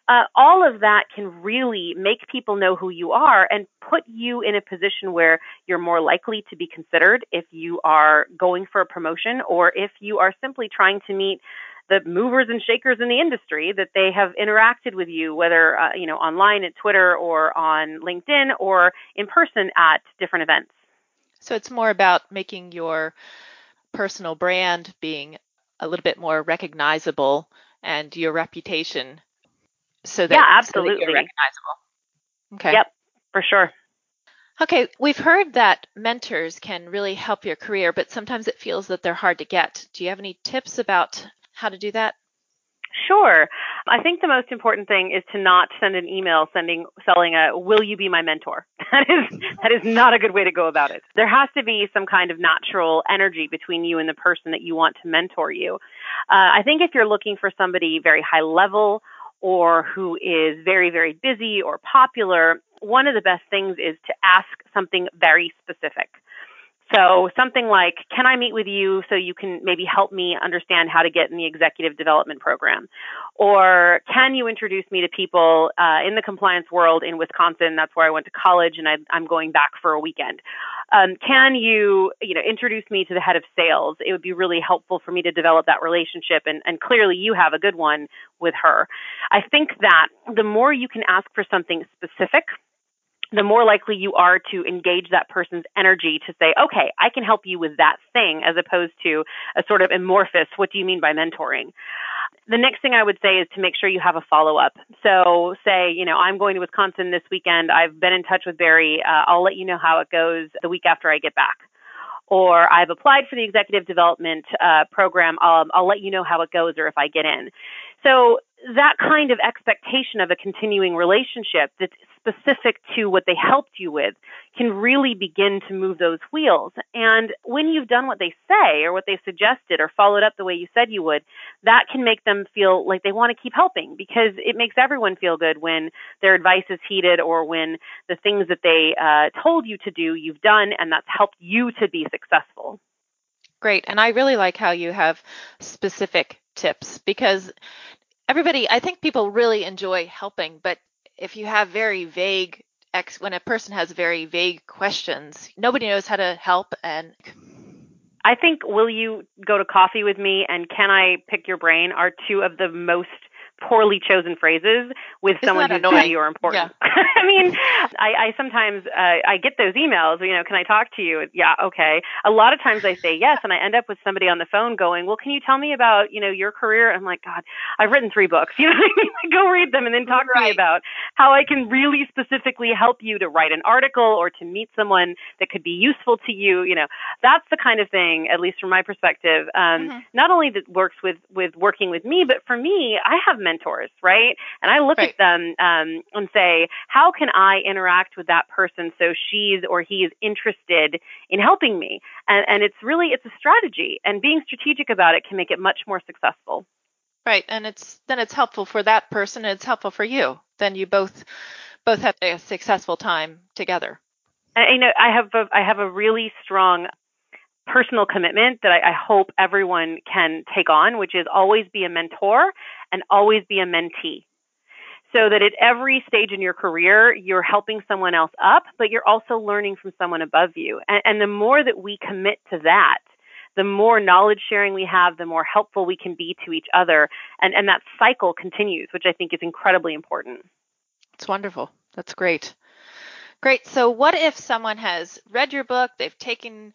Uh, 0.08 0.24
all 0.36 0.68
of 0.68 0.82
that 0.82 1.06
can 1.14 1.42
really 1.42 1.96
make 1.98 2.20
people 2.32 2.56
know 2.56 2.76
who 2.76 2.90
you 2.90 3.12
are 3.12 3.48
and 3.50 3.66
put 3.90 4.04
you 4.08 4.42
in 4.42 4.56
a 4.56 4.62
position 4.62 5.12
where 5.12 5.40
you're 5.66 5.80
more 5.80 6.02
likely 6.02 6.46
to 6.50 6.56
be 6.56 6.68
considered 6.68 7.26
if 7.32 7.46
you 7.52 7.80
are 7.84 8.28
going 8.38 8.66
for 8.72 8.82
a 8.82 8.86
promotion 8.86 9.42
or 9.48 9.72
if 9.76 9.92
you 10.00 10.20
are 10.20 10.34
simply 10.40 10.70
trying 10.74 11.00
to 11.08 11.14
meet 11.14 11.40
the 11.90 12.00
movers 12.06 12.48
and 12.50 12.62
shakers 12.62 12.98
in 13.02 13.10
the 13.10 13.20
industry 13.20 13.74
that 13.76 13.90
they 13.94 14.10
have 14.14 14.32
interacted 14.42 14.96
with 14.96 15.10
you, 15.10 15.36
whether 15.36 15.78
uh, 15.78 15.94
you 15.96 16.08
know 16.08 16.18
online 16.18 16.64
at 16.64 16.76
Twitter 16.76 17.16
or 17.16 17.56
on 17.58 18.00
LinkedIn 18.02 18.52
or 18.60 18.94
in 19.16 19.28
person 19.28 19.70
at 19.76 20.02
different 20.20 20.44
events. 20.44 20.72
So 21.40 21.56
it's 21.56 21.70
more 21.70 21.90
about 21.90 22.32
making 22.32 22.72
your 22.72 23.14
personal 23.92 24.36
brand 24.36 24.94
being 25.02 25.38
a 25.80 25.88
little 25.88 26.04
bit 26.04 26.18
more 26.18 26.42
recognizable 26.42 27.50
and 27.84 28.16
your 28.16 28.32
reputation 28.32 29.20
so 30.06 30.28
that, 30.28 30.34
yeah, 30.34 30.46
absolutely. 30.58 30.96
So 30.96 30.96
that 30.96 31.02
you're 31.02 31.14
recognizable. 31.14 31.76
Okay. 32.56 32.72
Yep, 32.74 32.94
for 33.32 33.42
sure. 33.42 33.72
Okay, 34.62 34.88
we've 35.00 35.18
heard 35.18 35.54
that 35.54 35.88
mentors 35.96 36.60
can 36.60 36.90
really 36.90 37.16
help 37.16 37.44
your 37.44 37.56
career, 37.56 37.92
but 37.92 38.12
sometimes 38.12 38.48
it 38.48 38.60
feels 38.60 38.88
that 38.88 39.02
they're 39.02 39.14
hard 39.14 39.40
to 39.40 39.46
get. 39.46 39.88
Do 39.94 40.04
you 40.04 40.10
have 40.10 40.20
any 40.20 40.40
tips 40.44 40.78
about 40.78 41.26
how 41.54 41.70
to 41.70 41.78
do 41.78 41.92
that? 41.92 42.16
Sure. 43.08 43.48
I 43.88 44.02
think 44.02 44.22
the 44.22 44.28
most 44.28 44.52
important 44.52 44.88
thing 44.88 45.12
is 45.12 45.24
to 45.32 45.42
not 45.42 45.70
send 45.80 45.96
an 45.96 46.08
email 46.08 46.46
sending 46.54 46.86
selling 47.06 47.34
a 47.36 47.58
will 47.58 47.84
you 47.84 47.98
be 47.98 48.10
my 48.10 48.22
mentor. 48.22 48.66
That 48.94 49.10
is 49.10 49.40
that 49.64 49.72
is 49.72 49.84
not 49.84 50.14
a 50.14 50.20
good 50.20 50.36
way 50.36 50.44
to 50.44 50.52
go 50.52 50.68
about 50.68 50.92
it. 50.92 51.02
There 51.16 51.28
has 51.28 51.50
to 51.58 51.64
be 51.64 51.88
some 51.96 52.06
kind 52.06 52.30
of 52.30 52.40
natural 52.40 53.02
energy 53.10 53.48
between 53.50 53.84
you 53.84 53.98
and 53.98 54.08
the 54.08 54.14
person 54.14 54.52
that 54.52 54.62
you 54.62 54.76
want 54.76 54.98
to 55.02 55.10
mentor 55.10 55.52
you. 55.52 55.80
Uh, 56.30 56.54
I 56.54 56.62
think 56.64 56.84
if 56.84 56.92
you're 56.94 57.08
looking 57.08 57.36
for 57.36 57.52
somebody 57.58 58.00
very 58.04 58.22
high 58.22 58.42
level 58.42 59.02
or 59.42 59.82
who 59.82 60.16
is 60.18 60.64
very 60.64 60.92
very 60.92 61.14
busy 61.14 61.60
or 61.60 61.80
popular, 61.80 62.62
one 62.82 63.08
of 63.08 63.16
the 63.16 63.22
best 63.22 63.42
things 63.50 63.78
is 63.80 63.98
to 64.06 64.14
ask 64.24 64.46
something 64.76 65.08
very 65.20 65.52
specific. 65.64 66.10
So 66.94 67.30
something 67.36 67.68
like, 67.68 67.96
can 68.16 68.28
I 68.28 68.36
meet 68.36 68.54
with 68.54 68.68
you 68.68 69.02
so 69.10 69.16
you 69.16 69.34
can 69.34 69.62
maybe 69.64 69.84
help 69.84 70.12
me 70.12 70.38
understand 70.42 70.90
how 70.90 71.02
to 71.02 71.10
get 71.10 71.32
in 71.32 71.38
the 71.38 71.46
executive 71.46 71.98
development 71.98 72.40
program? 72.40 72.88
Or 73.36 74.02
can 74.14 74.36
you 74.36 74.48
introduce 74.48 74.86
me 74.92 75.02
to 75.02 75.08
people 75.08 75.72
uh, 75.78 76.08
in 76.08 76.14
the 76.16 76.22
compliance 76.22 76.68
world 76.72 77.04
in 77.04 77.18
Wisconsin? 77.18 77.76
That's 77.76 77.96
where 77.96 78.06
I 78.06 78.12
went 78.12 78.26
to 78.26 78.32
college 78.32 78.76
and 78.78 78.88
I, 78.88 78.98
am 79.16 79.26
going 79.26 79.52
back 79.52 79.72
for 79.82 79.94
a 79.94 80.00
weekend. 80.00 80.42
Um, 80.92 81.16
can 81.26 81.56
you, 81.56 82.12
you 82.22 82.36
know, 82.36 82.42
introduce 82.48 82.84
me 82.92 83.06
to 83.06 83.14
the 83.16 83.22
head 83.22 83.36
of 83.36 83.44
sales? 83.56 83.98
It 84.00 84.12
would 84.12 84.22
be 84.22 84.34
really 84.34 84.60
helpful 84.60 85.02
for 85.04 85.12
me 85.12 85.24
to 85.24 85.32
develop 85.32 85.66
that 85.66 85.82
relationship 85.82 86.44
and, 86.46 86.62
and 86.66 86.80
clearly 86.80 87.16
you 87.16 87.34
have 87.34 87.54
a 87.54 87.60
good 87.60 87.76
one 87.76 88.08
with 88.40 88.54
her. 88.62 88.88
I 89.32 89.42
think 89.42 89.72
that 89.82 90.10
the 90.36 90.44
more 90.44 90.72
you 90.72 90.88
can 90.88 91.02
ask 91.08 91.26
for 91.34 91.44
something 91.50 91.86
specific, 91.98 92.46
the 93.34 93.44
more 93.44 93.66
likely 93.66 93.96
you 93.96 94.14
are 94.14 94.40
to 94.52 94.64
engage 94.64 95.10
that 95.10 95.28
person's 95.28 95.64
energy 95.76 96.20
to 96.28 96.34
say, 96.40 96.54
okay, 96.64 96.94
I 97.00 97.10
can 97.10 97.24
help 97.24 97.42
you 97.46 97.58
with 97.58 97.78
that 97.78 97.98
thing, 98.14 98.44
as 98.46 98.56
opposed 98.58 98.94
to 99.04 99.24
a 99.56 99.64
sort 99.68 99.82
of 99.82 99.90
amorphous, 99.90 100.48
what 100.56 100.72
do 100.72 100.78
you 100.78 100.86
mean 100.86 101.00
by 101.02 101.14
mentoring? 101.14 101.74
The 102.48 102.58
next 102.58 102.82
thing 102.82 102.94
I 102.94 103.04
would 103.04 103.18
say 103.22 103.40
is 103.40 103.48
to 103.56 103.62
make 103.62 103.74
sure 103.76 103.90
you 103.90 104.02
have 104.02 104.16
a 104.16 104.22
follow 104.30 104.58
up. 104.58 104.74
So, 105.02 105.56
say, 105.66 105.92
you 105.92 106.06
know, 106.06 106.18
I'm 106.18 106.38
going 106.38 106.54
to 106.56 106.60
Wisconsin 106.60 107.10
this 107.10 107.24
weekend. 107.32 107.72
I've 107.72 108.00
been 108.00 108.14
in 108.14 108.24
touch 108.24 108.44
with 108.46 108.58
Barry. 108.58 109.02
Uh, 109.02 109.24
I'll 109.26 109.44
let 109.44 109.56
you 109.56 109.66
know 109.66 109.80
how 109.82 110.00
it 110.02 110.12
goes 110.12 110.50
the 110.62 110.70
week 110.70 110.86
after 110.86 111.10
I 111.10 111.18
get 111.18 111.34
back. 111.34 111.58
Or 112.28 112.72
I've 112.72 112.90
applied 112.90 113.26
for 113.30 113.36
the 113.36 113.44
executive 113.44 113.86
development 113.86 114.46
uh, 114.62 114.86
program. 114.92 115.38
I'll, 115.42 115.66
I'll 115.74 115.88
let 115.88 116.02
you 116.02 116.12
know 116.12 116.24
how 116.24 116.42
it 116.42 116.52
goes 116.52 116.76
or 116.78 116.88
if 116.88 116.98
I 116.98 117.08
get 117.08 117.26
in. 117.26 117.50
So 118.04 118.40
that 118.76 118.96
kind 118.98 119.32
of 119.32 119.40
expectation 119.46 120.22
of 120.22 120.32
a 120.32 120.36
continuing 120.36 120.96
relationship 120.96 121.72
that's 121.80 121.94
specific 122.18 122.78
to 122.96 123.08
what 123.08 123.24
they 123.28 123.36
helped 123.36 123.78
you 123.78 123.92
with 123.92 124.14
can 124.58 124.72
really 124.72 125.14
begin 125.14 125.60
to 125.68 125.74
move 125.74 125.98
those 125.98 126.20
wheels. 126.32 126.72
And 126.94 127.34
when 127.44 127.68
you've 127.68 127.90
done 127.90 128.08
what 128.08 128.20
they 128.20 128.34
say 128.48 128.84
or 128.84 128.94
what 128.94 129.04
they 129.06 129.20
suggested 129.26 129.80
or 129.80 129.92
followed 129.98 130.24
up 130.24 130.34
the 130.38 130.46
way 130.46 130.54
you 130.54 130.68
said 130.74 130.90
you 130.90 131.04
would, 131.04 131.24
that 131.64 131.86
can 131.92 132.06
make 132.06 132.24
them 132.24 132.46
feel 132.56 132.88
like 132.88 133.04
they 133.04 133.12
want 133.12 133.36
to 133.36 133.42
keep 133.42 133.54
helping 133.54 133.96
because 133.98 134.32
it 134.38 134.56
makes 134.56 134.76
everyone 134.78 135.18
feel 135.18 135.36
good 135.36 135.58
when 135.60 135.90
their 136.22 136.34
advice 136.34 136.64
is 136.70 136.80
heeded 136.88 137.20
or 137.20 137.46
when 137.46 137.78
the 138.08 138.16
things 138.16 138.48
that 138.48 138.60
they 138.64 138.96
uh, 139.00 139.30
told 139.42 139.66
you 139.68 139.78
to 139.80 139.92
do 139.92 140.16
you've 140.16 140.42
done 140.42 140.72
and 140.78 140.92
that's 140.92 141.08
helped 141.08 141.36
you 141.40 141.72
to 141.80 141.90
be 141.90 142.08
successful. 142.12 142.80
Great. 143.64 143.86
And 143.88 143.98
I 143.98 144.10
really 144.10 144.36
like 144.36 144.58
how 144.58 144.72
you 144.72 144.92
have 144.92 145.24
specific 145.62 146.42
tips 146.54 146.98
because 146.98 147.50
everybody, 148.28 148.70
I 148.70 148.80
think 148.80 149.00
people 149.00 149.32
really 149.32 149.64
enjoy 149.64 150.06
helping, 150.06 150.60
but 150.62 150.80
if 151.18 151.38
you 151.38 151.46
have 151.46 151.70
very 151.70 152.04
vague 152.04 152.62
ex 152.94 153.22
when 153.22 153.32
a 153.32 153.40
person 153.40 153.74
has 153.74 153.90
very 153.90 154.26
vague 154.26 154.68
questions, 154.68 155.50
nobody 155.56 155.88
knows 155.88 156.08
how 156.08 156.18
to 156.18 156.38
help 156.42 156.74
and 156.84 157.14
I 158.26 158.36
think 158.36 158.66
will 158.66 158.90
you 158.90 159.24
go 159.48 159.58
to 159.58 159.64
coffee 159.64 160.04
with 160.04 160.18
me 160.18 160.46
and 160.50 160.70
can 160.70 160.92
I 160.92 161.24
pick 161.30 161.48
your 161.48 161.58
brain 161.58 161.94
are 161.94 162.12
two 162.28 162.42
of 162.42 162.58
the 162.58 162.68
most 162.68 163.08
poorly 163.68 164.00
chosen 164.00 164.36
phrases 164.36 164.92
with 165.22 165.38
Isn't 165.38 165.48
someone 165.48 165.70
who's 165.70 165.82
you 166.10 166.20
or 166.20 166.28
important. 166.28 166.72
Yeah. 166.82 166.88
I 167.16 167.26
mean, 167.26 167.56
I, 168.00 168.28
I 168.28 168.34
sometimes 168.38 168.86
uh, 168.88 169.20
I 169.28 169.38
get 169.42 169.54
those 169.58 169.74
emails. 169.74 170.20
You 170.22 170.34
know, 170.34 170.44
can 170.44 170.56
I 170.56 170.64
talk 170.64 170.96
to 170.98 171.02
you? 171.02 171.28
Yeah, 171.34 171.56
okay. 171.64 172.02
A 172.26 172.32
lot 172.32 172.54
of 172.54 172.62
times 172.62 172.84
I 172.84 172.98
say 173.02 173.16
yes, 173.18 173.40
and 173.44 173.54
I 173.54 173.58
end 173.58 173.76
up 173.76 173.86
with 173.88 173.98
somebody 174.04 174.28
on 174.28 174.38
the 174.38 174.46
phone 174.52 174.76
going, 174.76 175.06
"Well, 175.06 175.18
can 175.18 175.32
you 175.32 175.40
tell 175.40 175.58
me 175.58 175.74
about 175.74 176.12
you 176.12 176.20
know 176.22 176.30
your 176.30 176.52
career?" 176.52 176.94
I'm 176.94 177.04
like, 177.04 177.24
God, 177.24 177.44
I've 177.80 177.92
written 177.92 178.10
three 178.12 178.28
books. 178.28 178.54
You 178.64 178.70
know, 178.70 178.76
what 178.80 178.92
I 178.98 179.04
mean? 179.04 179.32
go 179.32 179.50
read 179.50 179.72
them 179.74 179.86
and 179.86 179.94
then 179.94 180.06
talk 180.06 180.24
to 180.34 180.42
me 180.42 180.50
about 180.52 180.82
how 181.16 181.34
I 181.34 181.44
can 181.44 181.68
really 181.68 182.08
specifically 182.08 182.72
help 182.78 182.98
you 183.02 183.20
to 183.20 183.28
write 183.28 183.52
an 183.52 183.62
article 183.66 184.04
or 184.04 184.30
to 184.30 184.46
meet 184.46 184.70
someone 184.76 185.16
that 185.40 185.50
could 185.50 185.64
be 185.64 185.72
useful 185.72 186.18
to 186.26 186.32
you. 186.32 186.62
You 186.64 186.76
know, 186.76 186.88
that's 187.22 187.44
the 187.52 187.58
kind 187.62 187.82
of 187.82 187.90
thing, 187.90 188.30
at 188.32 188.40
least 188.40 188.60
from 188.62 188.70
my 188.70 188.82
perspective, 188.82 189.48
um, 189.56 189.90
Mhm. 189.90 190.04
not 190.14 190.32
only 190.32 190.50
that 190.52 190.70
works 190.70 190.96
with 191.04 191.18
with 191.34 191.56
working 191.58 191.90
with 191.90 192.06
me, 192.06 192.24
but 192.26 192.38
for 192.48 192.56
me, 192.56 192.98
I 193.04 193.20
have 193.26 193.40
mentors, 193.54 193.90
right? 194.02 194.36
And 194.62 194.72
I 194.72 194.80
look 194.80 194.98
Right. 194.98 195.10
at 195.10 195.18
them 195.18 195.56
um, 195.60 196.02
and 196.14 196.30
say, 196.34 196.68
how 196.88 197.12
can 197.12 197.30
I 197.30 197.60
interact 197.66 198.18
with 198.18 198.28
that 198.28 198.48
person 198.50 198.92
so 198.98 199.14
she's 199.30 199.64
or 199.70 199.82
he 199.82 200.04
is 200.06 200.12
interested 200.22 201.00
in 201.30 201.40
helping 201.40 201.80
me? 201.80 202.00
And, 202.28 202.46
and 202.48 202.64
it's 202.64 202.76
really 202.82 203.08
it's 203.08 203.26
a 203.26 203.32
strategy, 203.38 204.00
and 204.04 204.22
being 204.22 204.42
strategic 204.46 204.90
about 204.90 205.16
it 205.16 205.24
can 205.28 205.38
make 205.38 205.52
it 205.52 205.60
much 205.60 205.82
more 205.88 206.02
successful. 206.06 206.66
Right, 207.26 207.46
and 207.48 207.68
it's 207.68 208.00
then 208.08 208.20
it's 208.20 208.34
helpful 208.34 208.66
for 208.66 208.84
that 208.84 209.10
person 209.10 209.46
and 209.46 209.56
it's 209.56 209.66
helpful 209.66 209.92
for 209.92 210.04
you. 210.04 210.40
Then 210.58 210.76
you 210.76 210.86
both 210.86 211.24
both 211.86 212.00
have 212.02 212.16
a 212.22 212.38
successful 212.40 212.98
time 212.98 213.42
together. 213.56 214.00
And, 214.56 214.74
you 214.74 214.80
know, 214.80 214.92
I 215.00 215.16
have 215.16 215.30
a, 215.34 215.50
I 215.52 215.66
have 215.66 215.80
a 215.80 215.90
really 215.90 216.32
strong 216.44 216.88
personal 217.66 218.06
commitment 218.06 218.60
that 218.64 218.72
I, 218.72 218.90
I 218.90 218.94
hope 218.94 219.32
everyone 219.38 220.00
can 220.12 220.44
take 220.56 220.70
on, 220.70 220.98
which 220.98 221.16
is 221.16 221.26
always 221.34 221.66
be 221.72 221.84
a 221.84 221.90
mentor 221.90 222.54
and 222.92 223.04
always 223.10 223.44
be 223.48 223.60
a 223.60 223.66
mentee. 223.66 224.26
So 225.14 225.30
that 225.30 225.44
at 225.44 225.54
every 225.62 226.04
stage 226.08 226.32
in 226.32 226.42
your 226.42 226.54
career, 226.54 227.14
you're 227.16 227.44
helping 227.44 227.82
someone 227.88 228.16
else 228.16 228.32
up, 228.44 228.64
but 228.80 228.90
you're 228.90 229.08
also 229.08 229.38
learning 229.38 229.76
from 229.80 229.94
someone 230.00 230.24
above 230.24 230.52
you. 230.56 230.82
And, 230.88 231.02
and 231.06 231.22
the 231.22 231.28
more 231.28 231.64
that 231.64 231.78
we 231.78 232.00
commit 232.02 232.40
to 232.50 232.60
that, 232.64 232.98
the 233.56 233.64
more 233.64 234.00
knowledge 234.00 234.42
sharing 234.50 234.74
we 234.74 234.88
have, 234.92 235.18
the 235.18 235.28
more 235.28 235.44
helpful 235.44 235.86
we 235.86 235.96
can 235.96 236.16
be 236.16 236.36
to 236.46 236.52
each 236.52 236.66
other. 236.74 237.10
And, 237.40 237.54
and 237.54 237.68
that 237.68 237.82
cycle 238.00 238.34
continues, 238.34 238.90
which 238.92 239.04
I 239.06 239.14
think 239.14 239.34
is 239.34 239.40
incredibly 239.44 239.94
important. 239.94 240.40
It's 241.14 241.28
wonderful. 241.28 241.70
That's 241.96 242.16
great. 242.16 242.56
Great. 243.42 243.68
So 243.68 243.90
what 243.90 244.16
if 244.16 244.38
someone 244.38 244.78
has 244.78 245.20
read 245.30 245.54
your 245.54 245.66
book, 245.66 245.92
they've 246.00 246.18
taken 246.18 246.74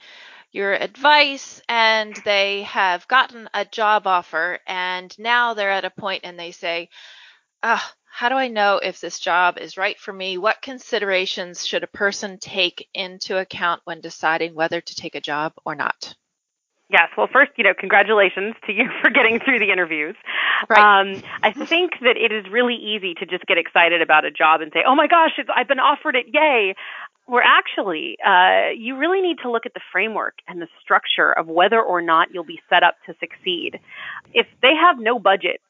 your 0.53 0.75
advice 0.75 1.61
and 1.69 2.15
they 2.25 2.63
have 2.63 3.07
gotten 3.09 3.49
a 3.53 3.65
job 3.65 4.07
offer 4.07 4.59
and 4.67 5.15
now 5.19 5.55
they're 5.55 5.71
at 5.71 5.85
a 5.85 5.91
point 5.91 6.23
and 6.25 6.39
they 6.39 6.51
say, 6.51 6.89
ah, 7.63 7.95
how 8.11 8.29
do 8.29 8.35
I 8.35 8.49
know 8.49 8.81
if 8.83 9.01
this 9.01 9.21
job 9.21 9.59
is 9.59 9.77
right 9.77 9.99
for 9.99 10.13
me? 10.13 10.39
What 10.39 10.63
considerations 10.63 11.67
should 11.67 11.85
a 11.85 11.89
person 11.89 12.39
take 12.39 12.89
into 12.95 13.39
account 13.39 13.83
when 13.85 14.01
deciding 14.01 14.55
whether 14.55 14.81
to 14.81 14.95
take 14.95 15.15
a 15.15 15.21
job 15.21 15.53
or 15.65 15.75
not? 15.75 16.15
Yes. 16.91 17.11
Well, 17.19 17.29
first, 17.31 17.53
you 17.57 17.65
know, 17.65 17.75
congratulations 17.79 18.55
to 18.67 18.73
you 18.73 18.89
for 19.03 19.11
getting 19.11 19.41
through 19.41 19.59
the 19.59 19.71
interviews. 19.71 20.17
Right. 20.69 21.01
Um, 21.01 21.23
I 21.43 21.53
think 21.53 21.93
that 22.01 22.17
it 22.17 22.33
is 22.33 22.51
really 22.51 22.75
easy 22.75 23.15
to 23.15 23.27
just 23.27 23.47
get 23.47 23.59
excited 23.59 24.01
about 24.01 24.25
a 24.25 24.31
job 24.31 24.63
and 24.63 24.73
say, 24.73 24.81
"Oh 24.87 24.97
my 24.97 25.07
gosh, 25.07 25.33
it's, 25.39 25.51
I've 25.55 25.69
been 25.69 25.79
offered 25.79 26.17
it! 26.17 26.27
Yay!" 26.33 26.75
Where 27.29 27.45
actually, 27.45 28.17
uh, 28.27 28.71
you 28.77 28.97
really 28.97 29.21
need 29.21 29.37
to 29.43 29.51
look 29.51 29.67
at 29.67 29.75
the 29.75 29.81
framework 29.93 30.37
and 30.49 30.63
the 30.63 30.69
structure 30.81 31.31
of 31.31 31.47
whether 31.47 31.81
or 31.81 32.01
not 32.01 32.29
you'll 32.33 32.43
be 32.43 32.61
set 32.71 32.83
up 32.83 32.97
to 33.05 33.15
succeed. 33.21 33.79
If 34.33 34.47
they 34.63 34.75
have 34.75 34.99
no 34.99 35.19
budget 35.19 35.61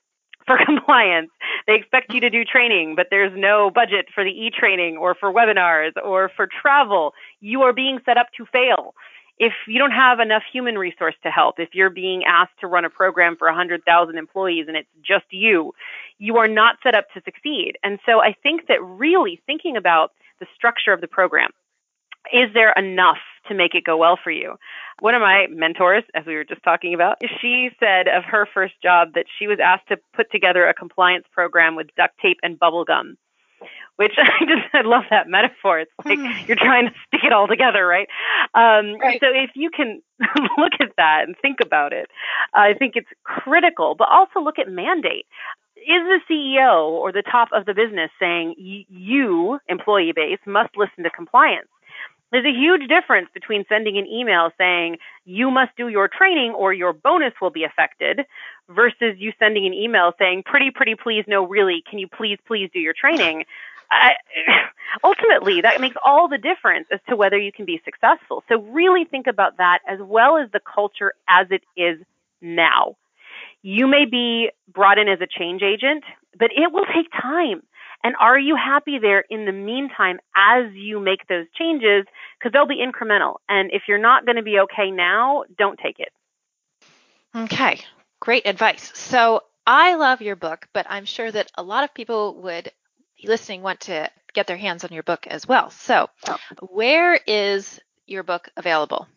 for 0.49 0.59
compliance. 0.65 1.31
They 1.69 1.75
expect 1.75 2.13
you 2.13 2.21
to 2.23 2.31
do 2.31 2.45
training, 2.45 2.95
but 2.97 3.09
there's 3.11 3.33
no 3.37 3.71
budget 3.71 4.07
for 4.13 4.25
the 4.25 4.31
e-training 4.31 4.97
or 4.97 5.15
for 5.15 5.33
webinars 5.33 5.93
or 6.03 6.31
for 6.35 6.49
travel. 6.49 7.13
You 7.41 7.63
are 7.63 7.73
being 7.73 8.01
set 8.05 8.17
up 8.17 8.29
to 8.39 8.47
fail. 8.47 8.95
If 9.39 9.53
you 9.69 9.79
don't 9.79 9.93
have 9.93 10.19
enough 10.19 10.43
human 10.51 10.77
resource 10.77 11.15
to 11.23 11.31
help, 11.31 11.61
if 11.61 11.69
you're 11.73 11.91
being 11.91 12.25
asked 12.25 12.59
to 12.61 12.67
run 12.67 12.85
a 12.85 12.91
program 12.91 13.37
for 13.37 13.47
100,000 13.47 14.19
employees 14.19 14.65
and 14.67 14.77
it's 14.77 14.89
just 15.01 15.27
you, 15.31 15.75
you 16.19 16.39
are 16.39 16.49
not 16.49 16.77
set 16.83 16.97
up 16.97 17.05
to 17.15 17.23
succeed. 17.25 17.75
And 17.85 18.01
so 18.05 18.21
I 18.21 18.35
think 18.43 18.67
that 18.67 18.83
really 18.83 19.41
thinking 19.47 19.77
about 19.77 20.11
the 20.41 20.47
structure 20.55 20.93
of 20.93 21.01
the 21.01 21.09
program, 21.09 21.51
is 22.33 22.53
there 22.55 22.73
enough 22.73 23.19
to 23.49 23.55
make 23.55 23.75
it 23.75 23.85
go 23.85 23.97
well 23.97 24.19
for 24.23 24.31
you? 24.31 24.57
One 25.01 25.15
of 25.15 25.23
my 25.23 25.47
mentors, 25.51 26.05
as 26.15 26.27
we 26.27 26.35
were 26.35 26.45
just 26.45 26.63
talking 26.63 26.95
about, 26.95 27.17
she 27.41 27.71
said 27.81 28.09
of 28.09 28.25
her 28.25 28.47
first 28.53 28.75
job 28.83 29.15
that 29.15 29.27
she 29.39 29.47
was 29.47 29.59
asked 29.63 29.89
to 29.89 29.97
put 30.15 30.31
together 30.31 30.67
a 30.67 30.75
compliance 30.75 31.25
program 31.33 31.77
with 31.77 31.89
duct 31.97 32.19
tape 32.21 32.39
and 32.43 32.59
bubble 32.59 32.85
gum. 32.85 33.17
Which 33.97 34.13
I 34.19 34.45
just 34.45 34.75
I 34.75 34.83
love 34.83 35.05
that 35.11 35.29
metaphor. 35.29 35.81
It's 35.81 35.91
like 36.05 36.19
you're 36.47 36.57
trying 36.57 36.87
to 36.87 36.95
stick 37.07 37.23
it 37.25 37.33
all 37.33 37.49
together, 37.49 37.85
right? 37.87 38.09
Um, 38.55 38.97
Right. 39.01 39.21
So 39.21 39.27
if 39.33 39.51
you 39.55 39.71
can 39.71 40.03
look 40.59 40.73
at 40.81 40.91
that 40.97 41.25
and 41.27 41.35
think 41.41 41.59
about 41.63 41.93
it, 41.93 42.09
I 42.55 42.75
think 42.75 42.95
it's 42.97 43.09
critical. 43.25 43.95
But 43.99 44.09
also 44.11 44.41
look 44.41 44.59
at 44.59 44.69
mandate. 44.69 45.27
Is 45.87 46.03
the 46.05 46.21
CEO 46.29 46.91
or 46.91 47.13
the 47.13 47.23
top 47.23 47.49
of 47.53 47.65
the 47.67 47.75
business 47.75 48.11
saying 48.21 48.55
you, 48.59 49.59
employee 49.69 50.13
base, 50.13 50.39
must 50.47 50.77
listen 50.77 51.05
to 51.05 51.11
compliance? 51.11 51.69
There's 52.31 52.45
a 52.45 52.53
huge 52.53 52.89
difference 52.89 53.29
between 53.33 53.65
sending 53.69 53.97
an 53.97 54.07
email 54.07 54.51
saying 54.59 54.99
you 55.25 55.51
must 55.51 55.75
do 55.77 55.89
your 55.89 56.09
training 56.09 56.53
or 56.53 56.75
your 56.75 56.93
bonus 56.93 57.33
will 57.41 57.51
be 57.51 57.65
affected 57.65 58.21
versus 58.69 59.17
you 59.17 59.33
sending 59.39 59.67
an 59.67 59.73
email 59.73 60.13
saying 60.19 60.43
pretty 60.45 60.71
pretty 60.71 60.95
please 60.95 61.25
no 61.27 61.47
really 61.47 61.83
can 61.89 61.99
you 61.99 62.07
please 62.07 62.39
please 62.47 62.69
do 62.73 62.81
your 62.81 62.93
training. 62.93 63.45
I, 63.91 64.13
ultimately, 65.05 65.63
that 65.63 65.81
makes 65.81 65.97
all 66.05 66.29
the 66.29 66.37
difference 66.37 66.87
as 66.93 67.01
to 67.09 67.17
whether 67.17 67.39
you 67.39 67.51
can 67.51 67.65
be 67.65 67.81
successful. 67.85 68.45
So 68.49 68.61
really 68.61 69.07
think 69.07 69.27
about 69.27 69.57
that 69.57 69.79
as 69.89 69.99
well 70.01 70.37
as 70.37 70.51
the 70.53 70.61
culture 70.61 71.15
as 71.27 71.47
it 71.51 71.63
is 71.77 71.99
now. 72.43 72.97
You 73.63 73.87
may 73.87 74.05
be 74.05 74.51
brought 74.73 74.99
in 74.99 75.09
as 75.09 75.21
a 75.21 75.27
change 75.27 75.63
agent, 75.63 76.05
but 76.39 76.51
it 76.53 76.73
will 76.73 76.87
take 76.87 77.11
time. 77.11 77.63
And 78.05 78.15
are 78.21 78.39
you 78.39 78.57
happy 78.57 78.99
there 79.01 79.25
in 79.29 79.45
the 79.45 79.53
meantime 79.53 80.21
as 80.37 80.73
you 80.73 81.01
make 81.01 81.27
those 81.27 81.47
changes? 81.59 82.05
Because 82.39 82.53
they'll 82.53 82.67
be 82.67 82.77
incremental. 82.77 83.37
And 83.49 83.71
if 83.73 83.83
you're 83.89 83.99
not 83.99 84.25
going 84.25 84.37
to 84.37 84.43
be 84.43 84.61
okay 84.61 84.91
now, 84.91 85.45
don't 85.59 85.79
take 85.83 85.99
it. 85.99 86.13
Okay, 87.35 87.81
great 88.21 88.47
advice. 88.47 88.93
So 88.95 89.43
I 89.67 89.97
love 89.97 90.23
your 90.23 90.37
book, 90.37 90.67
but 90.73 90.87
I'm 90.89 91.05
sure 91.05 91.31
that 91.31 91.51
a 91.57 91.63
lot 91.63 91.85
of 91.85 91.93
people 91.93 92.41
would 92.43 92.71
listening 93.25 93.63
want 93.63 93.81
to 93.81 94.09
get 94.33 94.47
their 94.47 94.57
hands 94.57 94.85
on 94.85 94.93
your 94.93 95.03
book 95.03 95.27
as 95.27 95.47
well. 95.47 95.71
So, 95.71 96.09
oh. 96.29 96.39
where 96.71 97.19
is 97.27 97.81
your 98.07 98.23
book 98.23 98.49
available? 98.57 99.09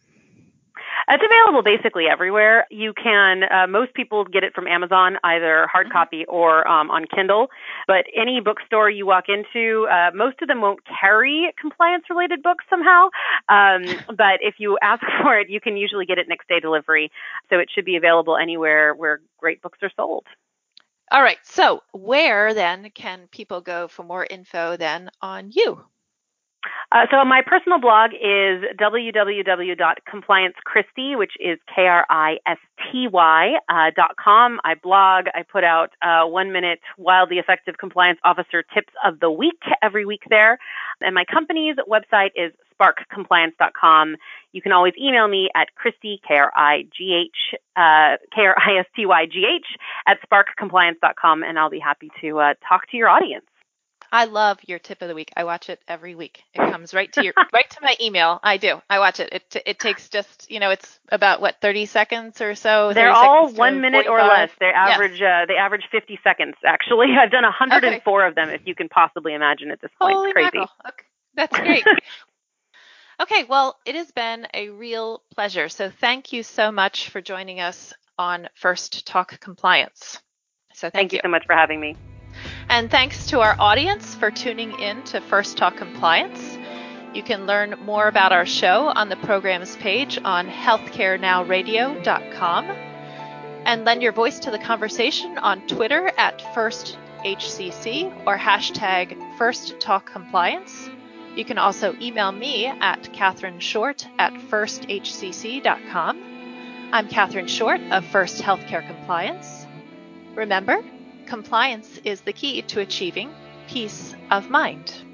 It's 1.10 1.24
available 1.24 1.64
basically 1.64 2.06
everywhere. 2.08 2.66
You 2.70 2.94
can, 2.94 3.44
uh, 3.44 3.68
most 3.68 3.94
people 3.94 4.24
get 4.26 4.44
it 4.44 4.54
from 4.54 4.68
Amazon, 4.68 5.18
either 5.24 5.68
hard 5.68 5.88
Mhm. 5.88 5.92
copy 5.92 6.26
or 6.26 6.68
um, 6.68 6.90
on 6.92 7.06
Kindle. 7.06 7.50
But 7.88 8.06
any 8.16 8.40
bookstore 8.42 8.90
you 8.90 9.06
walk 9.06 9.26
into, 9.30 9.88
uh, 9.92 10.12
most 10.14 10.42
of 10.42 10.48
them 10.48 10.62
won't 10.62 10.80
carry 10.86 11.54
compliance 11.60 12.06
related 12.10 12.42
books 12.44 12.66
somehow. 12.70 13.10
Um, 13.50 13.84
but 14.16 14.40
if 14.42 14.56
you 14.60 14.78
ask 14.82 15.04
for 15.22 15.38
it, 15.40 15.50
you 15.50 15.60
can 15.60 15.78
usually 15.78 16.06
get 16.06 16.18
it 16.18 16.28
next 16.28 16.48
day 16.48 16.60
delivery. 16.60 17.12
So 17.50 17.60
it 17.60 17.70
should 17.74 17.86
be 17.86 17.96
available 17.96 18.38
anywhere 18.38 18.94
where 18.94 19.22
great 19.40 19.62
books 19.62 19.80
are 19.82 19.92
sold. 19.96 20.26
All 21.12 21.22
right. 21.22 21.38
So, 21.44 21.84
where 21.92 22.54
then 22.54 22.90
can 22.92 23.28
people 23.28 23.62
go 23.62 23.88
for 23.88 24.04
more 24.04 24.26
info 24.26 24.78
then 24.78 25.10
on 25.22 25.52
you? 25.52 25.86
Uh, 26.91 27.06
so 27.10 27.24
my 27.24 27.41
personal 27.45 27.80
blog 27.80 28.12
is 28.13 28.65
www.compliancekristy, 28.80 31.17
which 31.17 31.32
is 31.39 31.58
K-R-I-S-T-Y 31.74 33.54
uh, 33.69 33.91
dot 33.95 34.17
com. 34.21 34.60
I 34.63 34.76
blog. 34.76 35.28
I 35.34 35.43
put 35.43 35.63
out 35.63 35.91
uh, 36.02 36.26
one 36.26 36.52
minute 36.52 36.82
wildly 36.97 37.38
effective 37.38 37.78
compliance 37.80 38.19
officer 38.24 38.63
tips 38.74 38.91
of 39.06 39.21
the 39.21 39.32
week 39.32 39.62
every 39.82 40.06
week 40.06 40.24
there. 40.30 40.60
And 41.00 41.15
my 41.15 41.24
company's 41.26 41.78
website 41.89 42.32
is 42.36 42.52
sparkcompliance.com. 42.82 44.15
You 44.54 44.62
can 44.62 44.71
always 44.71 44.93
email 45.02 45.28
me 45.28 45.50
at 45.56 45.69
Kristy, 45.76 46.19
K-R-I-G-H, 46.28 47.60
uh, 47.76 48.17
K-R-I-S-T-Y-G-H 48.36 49.65
at 50.08 50.17
sparkcompliance.com, 50.30 51.43
and 51.43 51.58
I'll 51.58 51.69
be 51.69 51.80
happy 51.80 52.12
to 52.21 52.39
uh, 52.39 52.54
talk 52.67 52.89
to 52.91 52.97
your 52.97 53.08
audience. 53.08 53.45
I 54.12 54.26
love 54.26 54.60
your 54.67 54.78
tip 54.78 55.02
of 55.02 55.08
the 55.08 55.15
week. 55.15 55.32
I 55.38 55.45
watch 55.45 55.69
it 55.69 55.80
every 55.88 56.15
week. 56.15 56.43
It 56.54 56.58
comes 56.58 56.93
right 56.93 57.12
to 57.13 57.24
your 57.24 57.34
right 57.54 57.69
to 57.69 57.78
my 57.82 57.95
email. 58.02 58.39
I 58.43 58.58
do. 58.58 58.82
I 58.89 59.00
watch 59.00 59.19
it. 59.19 59.30
It 59.32 59.63
it 59.65 59.80
takes 59.80 60.10
just 60.10 60.52
you 60.52 60.60
know 60.60 60.69
it's 60.69 61.00
about 61.10 61.39
what 61.39 61.62
thirty 61.62 61.86
seconds 61.86 62.41
or 62.41 62.56
so. 62.56 62.91
They're 62.93 63.12
all 63.12 63.52
one 63.54 63.80
minute 63.80 64.06
45. 64.06 64.12
or 64.12 64.28
less. 64.28 64.50
They 64.60 64.65
average 64.65 65.19
yes. 65.19 65.43
uh, 65.43 65.45
they 65.47 65.56
average 65.56 65.84
fifty 65.91 66.19
seconds. 66.24 66.56
Actually, 66.65 67.08
I've 67.21 67.32
done 67.32 67.43
hundred 67.45 67.86
and 67.86 68.04
four 68.04 68.24
okay. 68.24 68.30
of 68.30 68.36
them. 68.36 68.50
If 68.50 68.62
you 68.65 68.76
can 68.76 68.89
possibly 68.89 69.34
imagine 69.34 69.71
at 69.71 69.80
this 69.82 69.91
point, 70.00 70.13
Holy 70.13 70.30
it's 70.30 70.34
crazy. 70.34 70.45
Mackerel. 70.45 70.69
Okay. 70.88 71.06
That's 71.36 71.58
great. 71.58 71.86
okay, 73.21 73.45
well, 73.45 73.78
it 73.86 73.95
has 73.95 74.12
been 74.12 74.47
a 74.54 74.69
real 74.69 75.21
pleasure. 75.34 75.69
So 75.69 75.89
thank 75.89 76.34
you 76.34 76.43
so 76.43 76.71
much 76.71 77.10
for 77.10 77.21
joining 77.21 77.62
us 77.62 77.93
on 78.17 78.50
First 78.56 79.08
Talk 79.08 79.39
Compliance. 79.39 80.19
So 80.74 80.89
thank, 80.89 80.93
thank 80.93 81.13
you 81.13 81.19
so 81.24 81.30
much 81.30 81.45
for 81.45 81.56
having 81.56 81.80
me. 81.80 81.95
And 82.71 82.89
thanks 82.89 83.27
to 83.27 83.41
our 83.41 83.55
audience 83.60 84.15
for 84.15 84.31
tuning 84.31 84.71
in 84.79 85.03
to 85.03 85.19
First 85.19 85.57
Talk 85.57 85.75
Compliance. 85.75 86.57
You 87.13 87.21
can 87.21 87.45
learn 87.45 87.75
more 87.84 88.07
about 88.07 88.31
our 88.31 88.45
show 88.45 88.93
on 88.95 89.10
the 89.10 89.17
programs 89.17 89.75
page 89.75 90.17
on 90.23 90.47
healthcarenowradio.com 90.47 92.65
and 93.65 93.84
lend 93.84 94.01
your 94.01 94.13
voice 94.13 94.39
to 94.39 94.51
the 94.51 94.57
conversation 94.57 95.38
on 95.38 95.67
Twitter 95.67 96.13
at 96.17 96.39
FirstHCC 96.55 98.25
or 98.25 98.38
hashtag 98.38 99.38
First 99.38 99.77
Talk 99.81 100.10
Compliance. 100.10 100.89
You 101.36 101.43
can 101.43 101.57
also 101.57 101.93
email 101.99 102.31
me 102.31 102.67
at 102.67 103.12
Catherine 103.12 103.60
Short 103.60 104.07
at 104.17 104.31
firsthcc.com. 104.31 106.23
I'm 106.93 107.10
Catherine 107.10 107.47
Short 107.47 107.81
of 107.91 108.05
First 108.05 108.41
Healthcare 108.41 108.88
Compliance. 108.88 109.65
Remember, 110.36 110.81
compliance 111.32 111.98
is 112.04 112.20
the 112.20 112.34
key 112.34 112.62
to 112.62 112.82
achieving 112.82 113.34
peace 113.65 114.13
of 114.32 114.50
mind. 114.50 115.11